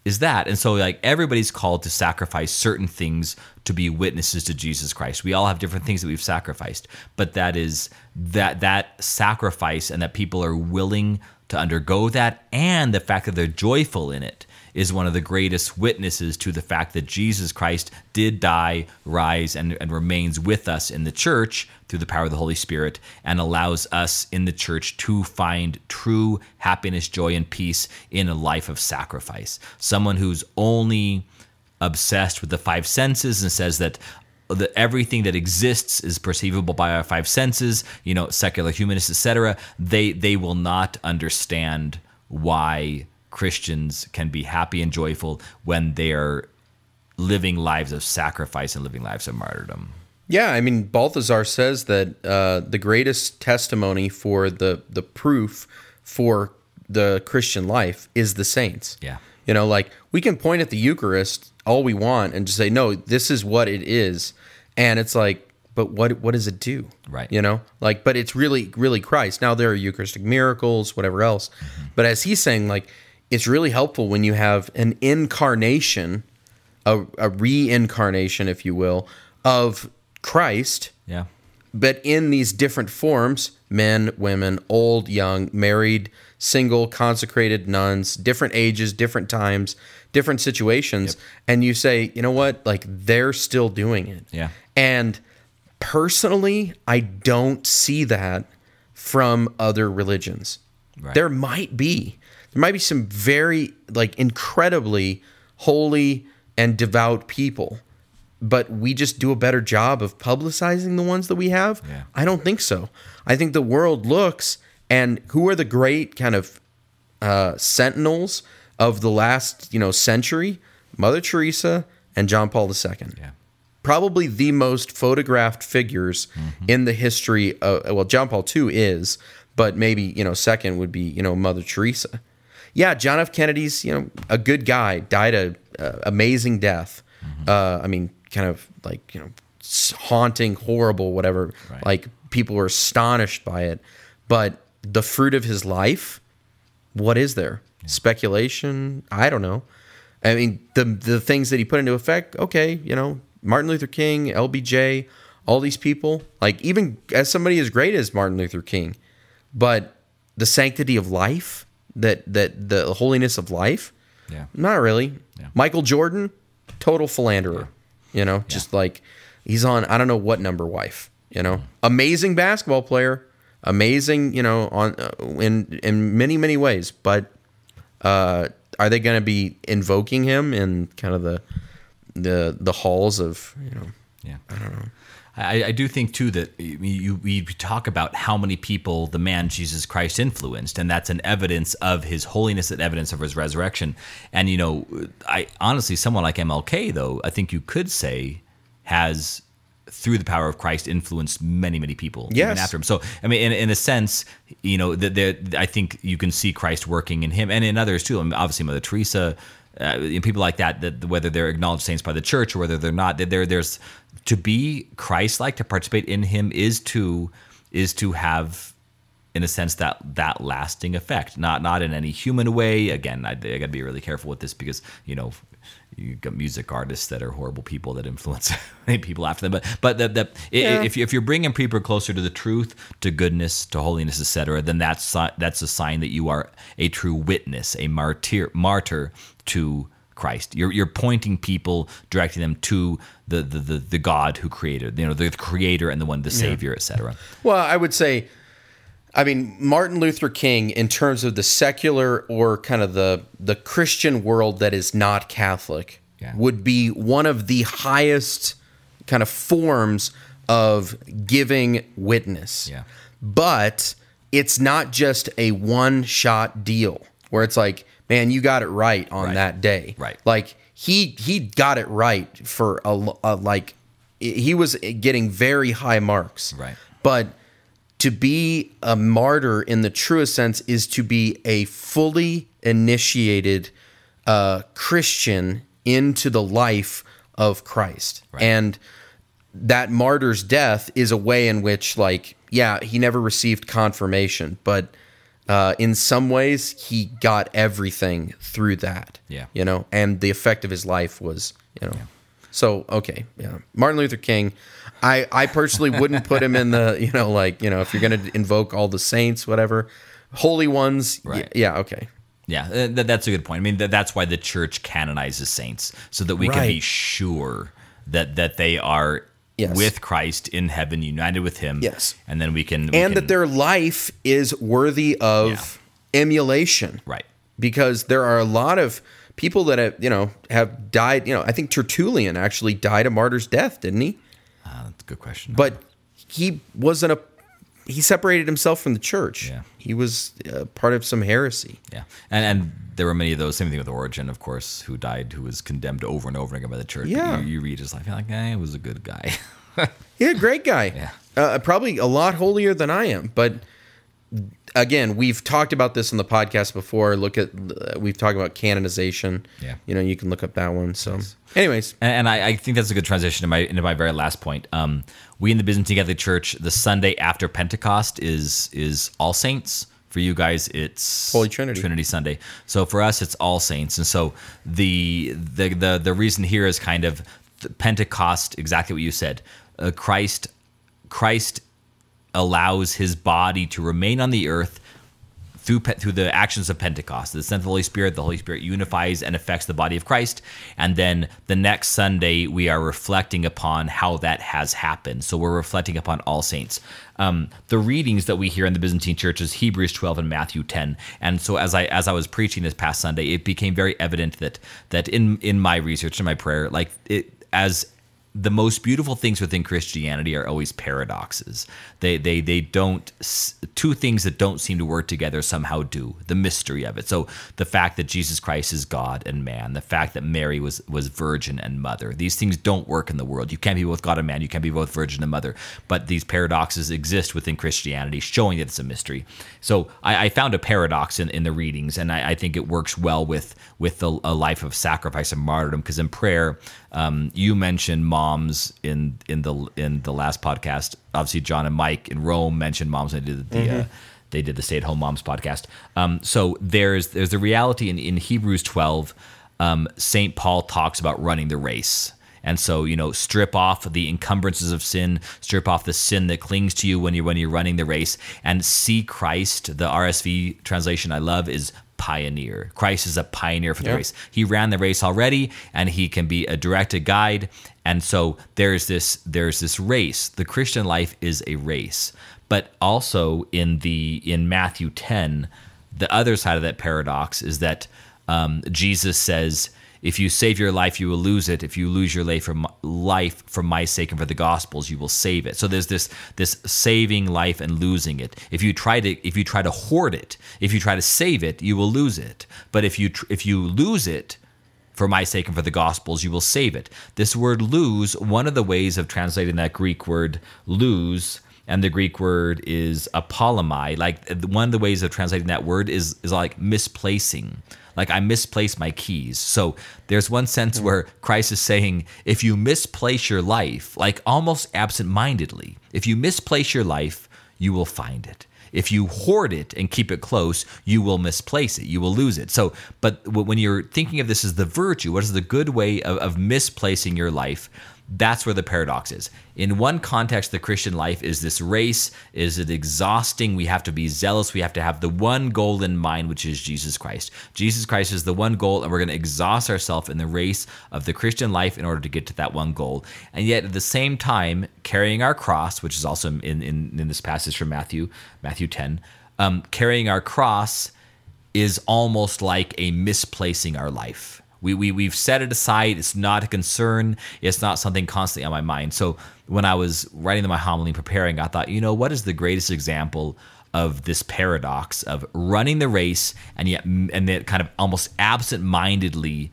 [0.08, 0.48] is that.
[0.48, 5.26] And so like everybody's called to sacrifice certain things to be witnesses to Jesus Christ.
[5.26, 10.02] We all have different things that we've sacrificed, but that is that that sacrifice and
[10.02, 14.47] that people are willing to undergo that and the fact that they're joyful in it
[14.78, 19.56] is one of the greatest witnesses to the fact that Jesus Christ did die, rise,
[19.56, 23.00] and, and remains with us in the church through the power of the Holy Spirit
[23.24, 28.36] and allows us in the church to find true happiness, joy, and peace in a
[28.36, 29.60] life of sacrifice.
[29.80, 31.26] Someone who's only
[31.82, 33.98] obsessed with the five senses and says that
[34.76, 40.12] everything that exists is perceivable by our five senses, you know, secular humanists, etc., they
[40.12, 46.50] they will not understand why Christians can be happy and joyful when they are
[47.18, 49.90] living lives of sacrifice and living lives of martyrdom.
[50.28, 55.68] Yeah, I mean Balthasar says that uh, the greatest testimony for the the proof
[56.04, 56.54] for
[56.90, 58.98] the Christian life is the saints.
[59.02, 59.18] Yeah.
[59.46, 62.70] You know, like we can point at the Eucharist all we want and just say,
[62.70, 64.34] no, this is what it is.
[64.76, 66.88] And it's like, but what what does it do?
[67.10, 67.32] Right.
[67.32, 67.62] You know?
[67.80, 69.42] Like, but it's really, really Christ.
[69.42, 71.50] Now there are Eucharistic miracles, whatever else.
[71.96, 72.88] But as he's saying, like,
[73.30, 76.24] it's really helpful when you have an incarnation,
[76.86, 79.08] a, a reincarnation, if you will,
[79.44, 79.90] of
[80.22, 81.26] Christ Yeah.
[81.74, 86.10] but in these different forms men, women, old, young, married,
[86.40, 89.76] single, consecrated nuns, different ages, different times,
[90.14, 91.18] different situations.
[91.50, 92.66] And you say, you know what?
[92.66, 94.24] Like they're still doing it.
[94.32, 94.50] Yeah.
[94.78, 95.20] And
[95.80, 98.46] personally, I don't see that
[98.94, 100.60] from other religions.
[101.00, 101.14] Right.
[101.14, 102.18] There might be.
[102.52, 105.22] There might be some very, like, incredibly
[105.58, 106.26] holy
[106.58, 107.80] and devout people
[108.42, 111.82] but we just do a better job of publicizing the ones that we have?
[111.88, 112.04] Yeah.
[112.14, 112.90] I don't think so.
[113.26, 116.62] I think the world looks and who are the great kind of
[117.22, 118.44] uh, sentinels
[118.80, 120.60] of the last you know century?
[120.98, 122.96] Mother Teresa and John Paul II.
[123.18, 123.32] Yeah.
[123.84, 126.28] Probably the most photographed figures
[126.68, 127.60] in the history.
[127.62, 129.18] Of, well, John Paul II is,
[129.56, 132.22] but maybe you know second would be you know Mother Teresa.
[132.78, 133.32] Yeah, John F.
[133.32, 137.02] Kennedy's you know a good guy, died a, a amazing death.
[137.48, 139.32] Uh, I mean, kind of like you know
[139.96, 141.54] haunting, horrible, whatever.
[141.72, 141.84] Right.
[141.84, 143.80] Like people were astonished by it,
[144.28, 146.22] but the fruit of his life,
[146.94, 147.64] what is there?
[147.88, 149.04] Speculation?
[149.12, 149.64] I don't know.
[150.24, 152.36] I mean, the the things that he put into effect.
[152.36, 155.08] Okay, you know, Martin Luther King, LBJ,
[155.48, 156.22] all these people.
[156.42, 158.96] Like even as somebody as great as Martin Luther King,
[159.52, 159.96] but
[160.38, 161.66] the sanctity of life,
[161.98, 163.92] that that the holiness of life,
[164.32, 164.46] Yeah.
[164.54, 165.14] not really.
[165.40, 165.48] Yeah.
[165.54, 166.32] Michael Jordan,
[166.80, 167.68] total philanderer.
[168.14, 169.02] You know, just like
[169.44, 171.10] he's on I don't know what number wife.
[171.30, 173.26] You know, amazing basketball player,
[173.64, 174.34] amazing.
[174.34, 176.92] You know, on uh, in in many many ways.
[176.92, 177.32] But
[178.02, 178.48] uh,
[178.80, 181.42] are they going to be invoking him in kind of the
[182.16, 183.88] the the halls of you know?
[184.24, 184.86] Yeah, I don't know.
[185.40, 189.50] I, I do think too that you we talk about how many people the man
[189.50, 193.96] Jesus Christ influenced, and that's an evidence of his holiness, and evidence of his resurrection.
[194.34, 194.88] And you know,
[195.28, 198.42] I honestly, someone like MLK, though, I think you could say
[198.84, 199.44] has
[199.90, 202.58] through the power of Christ influenced many many people even Yes.
[202.60, 202.84] after him.
[202.84, 204.26] So I mean, in, in a sense,
[204.64, 208.04] you know, that I think you can see Christ working in him and in others
[208.04, 208.20] too.
[208.20, 209.36] I mean, obviously, Mother Teresa,
[209.80, 212.78] uh, and people like that, that whether they're acknowledged saints by the church or whether
[212.78, 213.80] they're not, that there there's
[214.26, 217.32] to be Christ-like to participate in Him is to
[217.72, 218.74] is to have
[219.36, 221.38] in a sense that that lasting effect.
[221.38, 222.90] Not not in any human way.
[222.90, 225.32] Again i, I got to be really careful with this because you know
[225.96, 228.52] you got music artists that are horrible people that influence
[229.02, 229.52] people after them.
[229.52, 230.82] But but the, the, Yeah.
[230.84, 234.62] if, you, if you're bringing people closer to the truth to goodness to holiness etc
[234.62, 239.12] then that's that's a sign that you are a true witness a martyr martyr
[239.46, 240.56] to Christ.
[240.56, 245.06] You're you're pointing people, directing them to the the the, the God who created, you
[245.08, 247.16] know, the creator and the one, the savior, etc.
[247.44, 248.28] Well, I would say,
[249.16, 253.56] I mean, Martin Luther King, in terms of the secular or kind of the the
[253.56, 256.34] Christian world that is not Catholic, Yeah.
[256.36, 258.56] would be one of the highest
[259.06, 260.12] kind of forms
[260.50, 260.96] of
[261.26, 262.70] giving witness.
[262.70, 262.84] Yeah.
[263.22, 263.96] But
[264.32, 269.12] it's not just a one shot deal where it's like, man, you got it right
[269.12, 269.34] on Right.
[269.36, 269.96] that day.
[269.98, 270.18] Right.
[270.26, 273.76] Like he he got it right for a like
[274.20, 276.54] he was getting very high marks.
[276.54, 276.76] Right.
[277.04, 277.28] But
[278.00, 283.70] to be a martyr in the truest sense is to be a fully initiated
[284.26, 287.04] uh, Christian into the life
[287.36, 288.24] of Christ.
[288.32, 288.44] Right.
[288.44, 288.78] And
[289.54, 294.90] that martyr's death is a way in which, like, yeah, he never received confirmation, but
[295.48, 299.20] uh, in some ways, he got everything through that.
[299.28, 299.46] Yeah.
[299.54, 301.98] You know, and the effect of his life was, you know.
[302.52, 303.60] So, okay, yeah.
[303.76, 304.52] Martin Luther King,
[305.04, 308.02] I, I personally wouldn't put him in the, you know, like, you know, if you're
[308.02, 309.88] going to invoke all the saints, whatever,
[310.34, 311.22] holy ones.
[311.24, 311.52] Right.
[311.56, 312.08] Yeah, okay.
[312.48, 313.60] Yeah, uh, th- that's a good point.
[313.60, 317.74] I mean, th- that's why the church canonizes saints so that we can be sure
[318.08, 319.27] that that they are
[319.58, 319.76] Yes.
[319.76, 321.80] with Christ in heaven, united with Him.
[321.82, 322.14] Yes.
[322.28, 325.80] and then we can we And can- that their life is worthy of
[326.14, 327.02] emulation.
[327.06, 327.26] right.
[327.60, 329.02] because there are a lot of
[329.36, 333.10] people that have you know have died you know i think tertullian actually died a
[333.12, 334.18] martyr's death didn't he
[334.66, 335.54] Uh, that's a good question.
[335.56, 335.74] but
[336.16, 337.20] he wasn't a
[337.88, 339.62] he separated himself from the church Yeah.
[339.78, 343.56] he was uh, part of some heresy yeah, and and there were many of those.
[343.56, 346.72] Same thing with Origen, of course, who died, who was condemned over and over again
[346.72, 347.08] by the church.
[347.10, 347.40] Yeah.
[347.40, 349.34] you, you read his life, you're like, eh, he was a good guy.
[350.18, 351.12] yeah great guy Yeah.
[351.38, 353.54] uh, probably a lot holier than i am but
[354.76, 358.54] again we've talked about this on the podcast before look at uh, we've talked about
[358.56, 359.76] canonization Yeah.
[359.86, 361.20] you know you can look up that one so
[361.56, 364.12] anyways And, and I, I think that's a good transition to my into my very
[364.12, 364.68] last point.
[364.74, 365.04] Um,
[365.40, 369.88] we in the Byzantine Catholic Church, the Sunday after Pentecost is is All Saints.
[370.10, 371.80] For you guys, it's Holy Trinity.
[371.82, 372.40] Trinity Sunday.
[372.66, 373.98] So for us, it's All Saints.
[373.98, 374.34] And so
[374.66, 377.22] the the the, the reason here is kind of
[377.78, 379.42] Pentecost, exactly what you said.
[379.80, 380.48] Uh, Christ
[381.10, 381.62] Christ
[382.38, 384.80] allows his body to remain on the earth
[385.58, 387.34] through through the actions of Pentecost.
[387.34, 390.06] The sent of the Holy Spirit, the Holy Spirit unifies and affects the body of
[390.06, 390.42] Christ.
[390.78, 395.26] And then the next Sunday, we are reflecting upon how that has happened.
[395.26, 396.80] So we're reflecting upon all saints.
[397.18, 400.64] Um, the readings that we hear in the Byzantine Church is Hebrews 12 and Matthew
[400.64, 400.96] 10.
[401.20, 404.38] And so as I as I was preaching this past Sunday, it became very evident
[404.38, 404.60] that
[404.92, 407.92] that in in my research and my prayer, like it as
[408.40, 411.66] the most beautiful things within Christianity are always paradoxes.
[412.02, 413.12] They they they don't
[413.74, 416.16] two things that don't seem to work together somehow do.
[416.28, 417.08] The mystery of it.
[417.08, 420.82] So the fact that Jesus Christ is God and man, the fact that Mary was
[420.88, 422.14] was virgin and mother.
[422.14, 423.52] These things don't work in the world.
[423.52, 424.42] You can't be both God and man.
[424.42, 425.56] You can't be both virgin and mother.
[425.88, 429.26] But these paradoxes exist within Christianity, showing that it's a mystery.
[429.62, 432.68] So I, I found a paradox in, in the readings, and I, I think it
[432.68, 435.82] works well with with the, a life of sacrifice and martyrdom.
[435.82, 436.60] Because in prayer,
[436.92, 440.96] um, you mentioned moms in in the in the last podcast.
[441.14, 443.12] Obviously, John and Mike in Rome mentioned moms.
[443.12, 443.86] They did the uh,
[444.30, 445.66] they did the stay at home moms podcast.
[445.96, 449.14] Um, so there's there's a reality in, in Hebrews 12.
[449.60, 452.14] Um, Saint Paul talks about running the race.
[452.44, 456.40] And so, you know, strip off the encumbrances of sin, strip off the sin that
[456.40, 459.78] clings to you when you're when you're running the race, and see Christ.
[459.78, 462.72] The RSV translation I love is pioneer.
[462.76, 463.96] Christ is a pioneer for the Yeah.
[463.98, 464.14] race.
[464.32, 467.50] He ran the race already, and he can be a directed guide.
[467.84, 470.30] And so there's this there's this race.
[470.30, 472.14] The Christian life is a race,
[472.50, 475.48] but also in the in Matthew 10,
[475.96, 477.88] the other side of that paradox is that
[478.28, 479.70] um, Jesus says,
[480.02, 481.64] "If you save your life, you will lose it.
[481.64, 484.90] If you lose your life for my, life for my sake and for the gospels,
[484.90, 488.36] you will save it." So there's this this saving life and losing it.
[488.52, 491.44] If you try to if you try to hoard it, if you try to save
[491.44, 492.46] it, you will lose it.
[492.72, 494.38] But if you if you lose it
[494.98, 498.48] for my sake and for the gospels you will save it this word lose one
[498.48, 503.96] of the ways of translating that greek word lose and the greek word is apolomai
[503.96, 507.62] like one of the ways of translating that word is is like misplacing
[507.98, 509.76] like i misplaced my keys so
[510.08, 515.78] there's one sense where christ is saying if you misplace your life like almost absent-mindedly
[515.92, 517.28] if you misplace your life
[517.58, 521.78] you will find it if you hoard it and keep it close, you will misplace
[521.78, 521.86] it.
[521.86, 522.52] You will lose it.
[522.52, 526.02] So, but when you're thinking of this as the virtue, what is the good way
[526.02, 527.70] of, of misplacing your life?
[528.10, 529.30] That's where the paradox is.
[529.58, 532.10] In one context, the Christian life is this race.
[532.32, 533.56] Is it exhausting?
[533.56, 534.54] We have to be zealous.
[534.54, 537.32] We have to have the one goal in mind, which is Jesus Christ.
[537.54, 540.68] Jesus Christ is the one goal, and we're going to exhaust ourselves in the race
[540.92, 543.04] of the Christian life in order to get to that one goal.
[543.34, 547.08] And yet, at the same time, carrying our cross, which is also in, in, in
[547.10, 548.08] this passage from Matthew,
[548.42, 549.02] Matthew 10,
[549.38, 550.92] um, carrying our cross
[551.54, 554.42] is almost like a misplacing our life.
[554.62, 555.98] We, we, we've set it aside.
[555.98, 557.18] It's not a concern.
[557.42, 558.94] It's not something constantly on my mind.
[558.94, 562.24] So when I was writing my homily and preparing, I thought, you know, what is
[562.24, 563.38] the greatest example
[563.74, 569.52] of this paradox of running the race and yet and then kind of almost absent-mindedly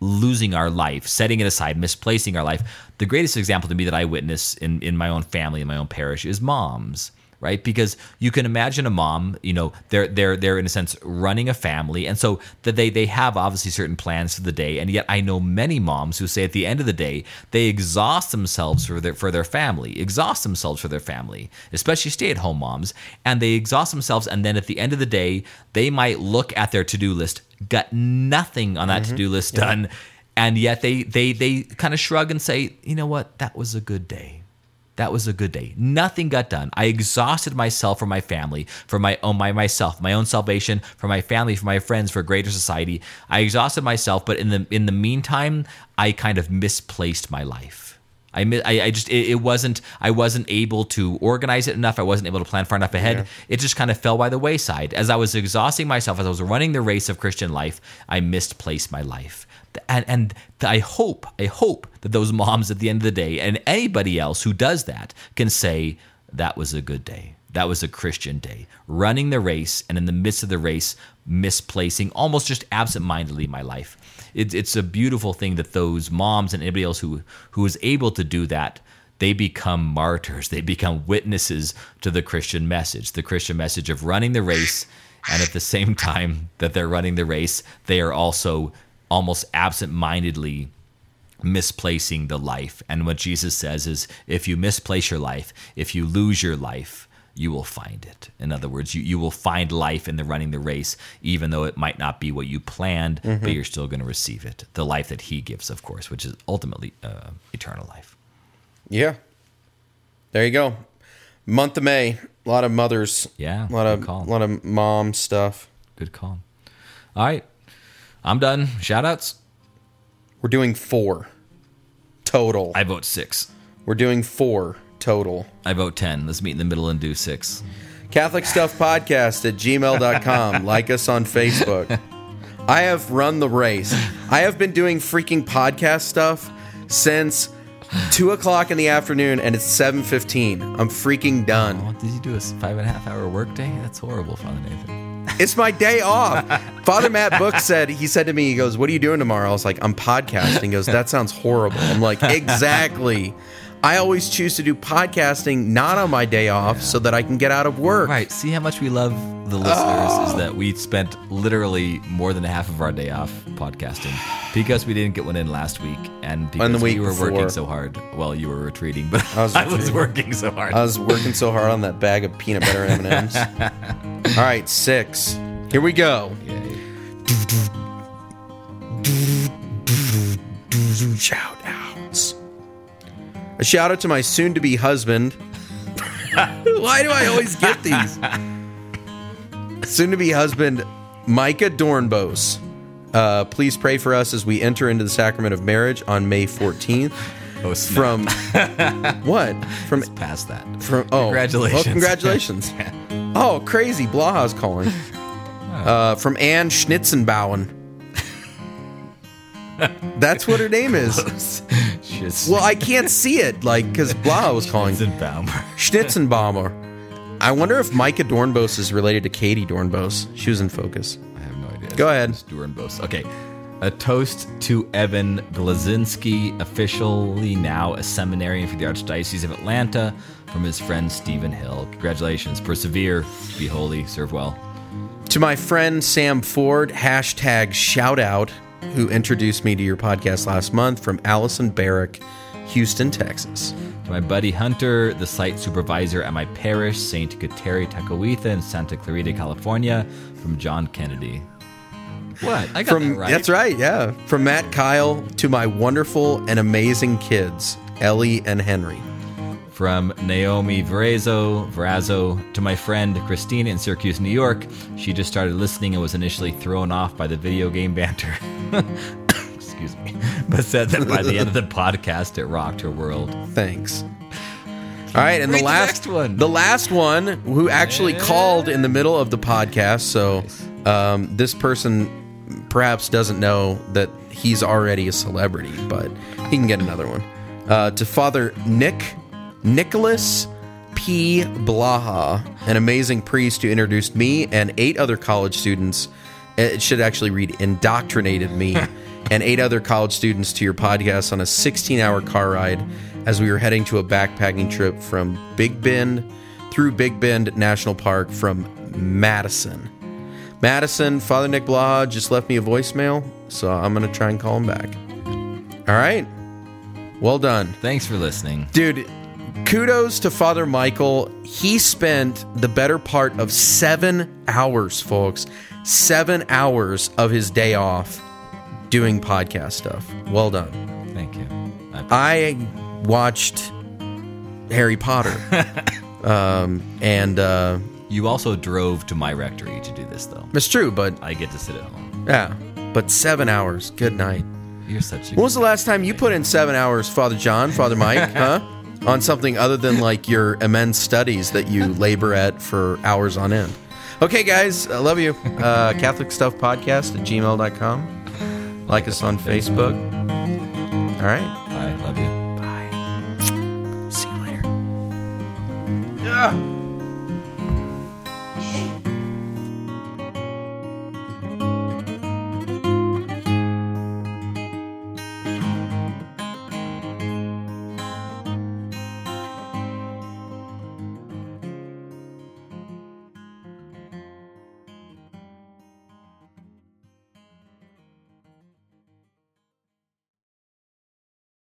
[0.00, 2.88] losing our life, setting it aside, misplacing our life.
[2.98, 5.76] The greatest example to me that I witness in, in my own family, in my
[5.76, 7.12] own parish, is moms
[7.46, 7.62] right?
[7.62, 11.48] Because you can imagine a mom you know they're they're they're in a sense running
[11.48, 12.06] a family.
[12.08, 14.78] And so that they they have obviously certain plans for the day.
[14.80, 17.66] And yet i know many moms who say at the end of the day they
[17.66, 22.38] exhaust themselves for their for their family exhaust themselves for their family especially stay at
[22.38, 22.92] home moms.
[23.24, 24.26] And they exhaust themselves.
[24.26, 27.42] And then at the end of the day they might look at their to-do list
[27.68, 29.12] got nothing on that mm-hmm.
[29.12, 29.88] to-do list done.
[30.36, 33.38] And yet they they they kind of shrug and say you know what?
[33.38, 34.42] That was a good day
[34.96, 35.74] that was a good day.
[35.76, 36.70] Nothing got done.
[36.74, 41.08] I exhausted myself for my family, for my own my myself, my own salvation, for
[41.08, 43.02] my family, for my friends, for greater society.
[43.28, 45.66] I exhausted myself, but in the in the meantime,
[45.96, 47.98] I kind of misplaced my life.
[48.36, 51.98] I, I, I just it, it wasn't I wasn't able to organize it enough.
[51.98, 53.26] I wasn't able to plan far enough ahead.
[53.48, 54.94] It just kind of fell by the wayside.
[54.94, 58.20] As I was exhausting myself, as I was running the race of Christian life, I
[58.20, 59.46] misplaced my life
[59.88, 63.40] and and I hope I hope that those moms at the end of the day
[63.40, 65.98] and anybody else who does that can say
[66.32, 67.34] that was a good day.
[67.52, 68.66] That was a Christian day.
[68.86, 70.96] Running the race and in the midst of the race
[71.26, 73.96] misplacing almost just absent-mindedly my life.
[74.34, 77.22] It, it's a beautiful thing that those moms and anybody else who
[77.52, 78.80] who is able to do that
[79.18, 80.48] they become martyrs.
[80.48, 84.86] They become witnesses to the Christian message, the Christian message of running the race
[85.30, 88.72] and at the same time that they're running the race, they are also
[89.10, 90.68] almost absent-mindedly
[91.42, 92.82] misplacing the life.
[92.88, 97.05] And what Jesus says is if you misplace your life, if you lose your life,
[97.36, 98.30] you will find it.
[98.38, 101.64] In other words, you, you will find life in the running the race, even though
[101.64, 104.64] it might not be what you planned, but you're still going to receive it.
[104.74, 108.16] The life that He gives, of course, which is ultimately uh, eternal life.
[108.88, 109.14] Yeah.
[110.32, 110.76] There you go.
[111.44, 112.18] Month of May.
[112.44, 113.28] A lot of mothers.
[113.36, 114.22] Yeah, A lot of call.
[114.22, 115.68] a lot of mom stuff.
[115.96, 116.38] Good call.
[117.14, 117.44] All right.
[118.24, 118.66] I'm done.
[118.80, 119.36] Shout outs.
[120.42, 121.28] We're doing four
[122.24, 122.72] total.
[122.74, 123.50] I vote six.
[123.84, 124.76] We're doing four
[125.06, 125.46] total.
[125.64, 126.26] I vote 10.
[126.26, 127.62] Let's meet in the middle and do six.
[128.10, 130.64] Catholic Stuff Podcast at gmail.com.
[130.64, 132.00] like us on Facebook.
[132.66, 133.92] I have run the race.
[134.32, 136.50] I have been doing freaking podcast stuff
[136.88, 137.50] since
[138.10, 140.60] two o'clock in the afternoon and it's seven fifteen.
[140.60, 141.80] I'm freaking done.
[141.86, 143.70] Oh, did you do a five and a half hour workday?
[143.82, 145.28] That's horrible, Father Nathan.
[145.38, 146.44] It's my day off.
[146.84, 149.48] Father Matt Book said he said to me, he goes, What are you doing tomorrow?
[149.48, 150.64] I was like, I'm podcasting.
[150.64, 151.78] He goes, That sounds horrible.
[151.78, 153.32] I'm like, Exactly.
[153.86, 157.38] I always choose to do podcasting not on my day off so that I can
[157.38, 158.08] get out of work.
[158.08, 158.32] Right.
[158.32, 159.12] See how much we love
[159.48, 160.54] the listeners is that oh.
[160.54, 164.12] we spent literally more than half of our day off podcasting
[164.52, 167.64] because we didn't get one in last week and because And we were working so
[167.64, 167.96] hard.
[168.16, 170.74] Well, you were retreating, but I was I was working so hard.
[170.74, 173.36] I was working so hard on that bag of peanut butter M&Ms.
[174.36, 175.38] All right, six.
[175.70, 176.36] Here we go.
[176.44, 176.74] Yay.
[181.16, 181.55] Shout.
[183.58, 185.32] A shout out to my soon to be husband.
[186.34, 188.18] Why do I always get these?
[189.88, 190.84] soon to be husband,
[191.26, 192.58] Micah Dornbos.
[193.14, 196.44] Uh, please pray for us as we enter into the sacrament of marriage on May
[196.44, 197.12] 14th.
[197.64, 198.30] Oh, snap.
[198.30, 199.64] From what?
[199.88, 200.64] From past that.
[200.82, 201.84] from oh Congratulations.
[201.86, 202.72] Well, congratulations.
[203.34, 204.06] oh, crazy.
[204.06, 204.92] Blaha's calling.
[205.72, 207.72] Uh, from Anne Schnitzenbauen.
[210.18, 211.62] That's what her name is.
[212.48, 214.94] Well, I can't see it, like, because Blaha was calling.
[214.96, 215.52] Baumer.
[215.76, 216.72] Schnitzenbaumer.
[217.40, 220.26] I wonder if Micah Dornbos is related to Katie Dornbos.
[220.34, 221.18] She was in focus.
[221.36, 221.90] I have no idea.
[221.96, 222.30] Go ahead.
[222.50, 223.24] And Okay.
[223.82, 230.14] A toast to Evan Glazinski, officially now a seminarian for the Archdiocese of Atlanta,
[230.46, 231.86] from his friend Stephen Hill.
[231.92, 232.58] Congratulations.
[232.58, 233.22] Persevere,
[233.58, 234.58] be holy, serve well.
[235.28, 238.50] To my friend Sam Ford, hashtag shout out,
[238.94, 242.20] who introduced me to your podcast last month from Allison Barrick,
[242.68, 243.72] Houston, Texas.
[244.04, 247.38] To my buddy Hunter, the site supervisor at my parish, St.
[247.38, 250.06] Kateri Tekakwitha in Santa Clarita, California,
[250.42, 251.42] from John Kennedy.
[252.40, 252.68] What?
[252.74, 253.30] I got From that right.
[253.30, 254.12] that's right, yeah.
[254.26, 259.00] From Matt Kyle to my wonderful and amazing kids, Ellie and Henry.
[259.76, 264.66] From Naomi Verazo to my friend Christine in Syracuse, New York.
[264.96, 268.34] She just started listening and was initially thrown off by the video game banter.
[269.54, 270.16] Excuse me.
[270.48, 273.36] But said that by the end of the podcast, it rocked her world.
[273.50, 274.02] Thanks.
[275.08, 276.36] All right, and Read the the last next one.
[276.38, 280.00] the last one who actually called in the middle of the podcast.
[280.00, 280.42] So
[280.90, 286.10] um, this person perhaps doesn't know that he's already a celebrity, but
[286.48, 287.22] he can get another one.
[287.68, 289.14] Uh, to Father Nick
[289.66, 290.46] Nicholas
[290.94, 291.42] P.
[291.42, 296.08] Blaha, an amazing priest who introduced me and eight other college students.
[296.56, 298.76] It should actually read indoctrinated me
[299.30, 302.82] and eight other college students to your podcast on a 16 hour car ride
[303.26, 306.24] as we were heading to a backpacking trip from Big Bend
[306.70, 309.90] through Big Bend National Park from Madison.
[310.62, 314.38] Madison, Father Nick Blaha just left me a voicemail, so I'm going to try and
[314.38, 314.94] call him back.
[315.88, 316.26] All right.
[317.20, 317.68] Well done.
[317.80, 318.66] Thanks for listening.
[318.72, 319.06] Dude,
[319.66, 321.30] kudos to Father Michael.
[321.44, 325.46] He spent the better part of seven hours, folks,
[325.84, 328.20] seven hours of his day off
[328.90, 330.08] doing podcast stuff.
[330.28, 330.70] Well done.
[331.14, 331.46] Thank you.
[331.92, 333.72] I- I watched
[334.70, 335.34] Harry Potter.
[336.24, 340.46] um, and uh, you also drove to my rectory to do this, though.
[340.54, 342.26] it's true, but I get to sit at home.
[342.28, 342.54] yeah,
[342.92, 343.90] but seven hours.
[343.90, 344.44] Good night.
[344.86, 345.34] You're such a.
[345.34, 348.60] When was the last time you put in seven hours, Father John, Father Mike, huh?
[349.06, 353.52] On something other than like your immense studies that you labor at for hours on
[353.52, 353.72] end.
[354.22, 355.32] Okay, guys, I love you.
[355.58, 358.86] Uh, Catholic Stuff Podcast at gmail.com.
[358.88, 359.94] Like us on Facebook.
[361.18, 361.42] All right.
[361.42, 362.28] I love you.
[362.60, 364.10] Bye.
[364.10, 364.62] See you later.
[366.24, 366.75] Yeah.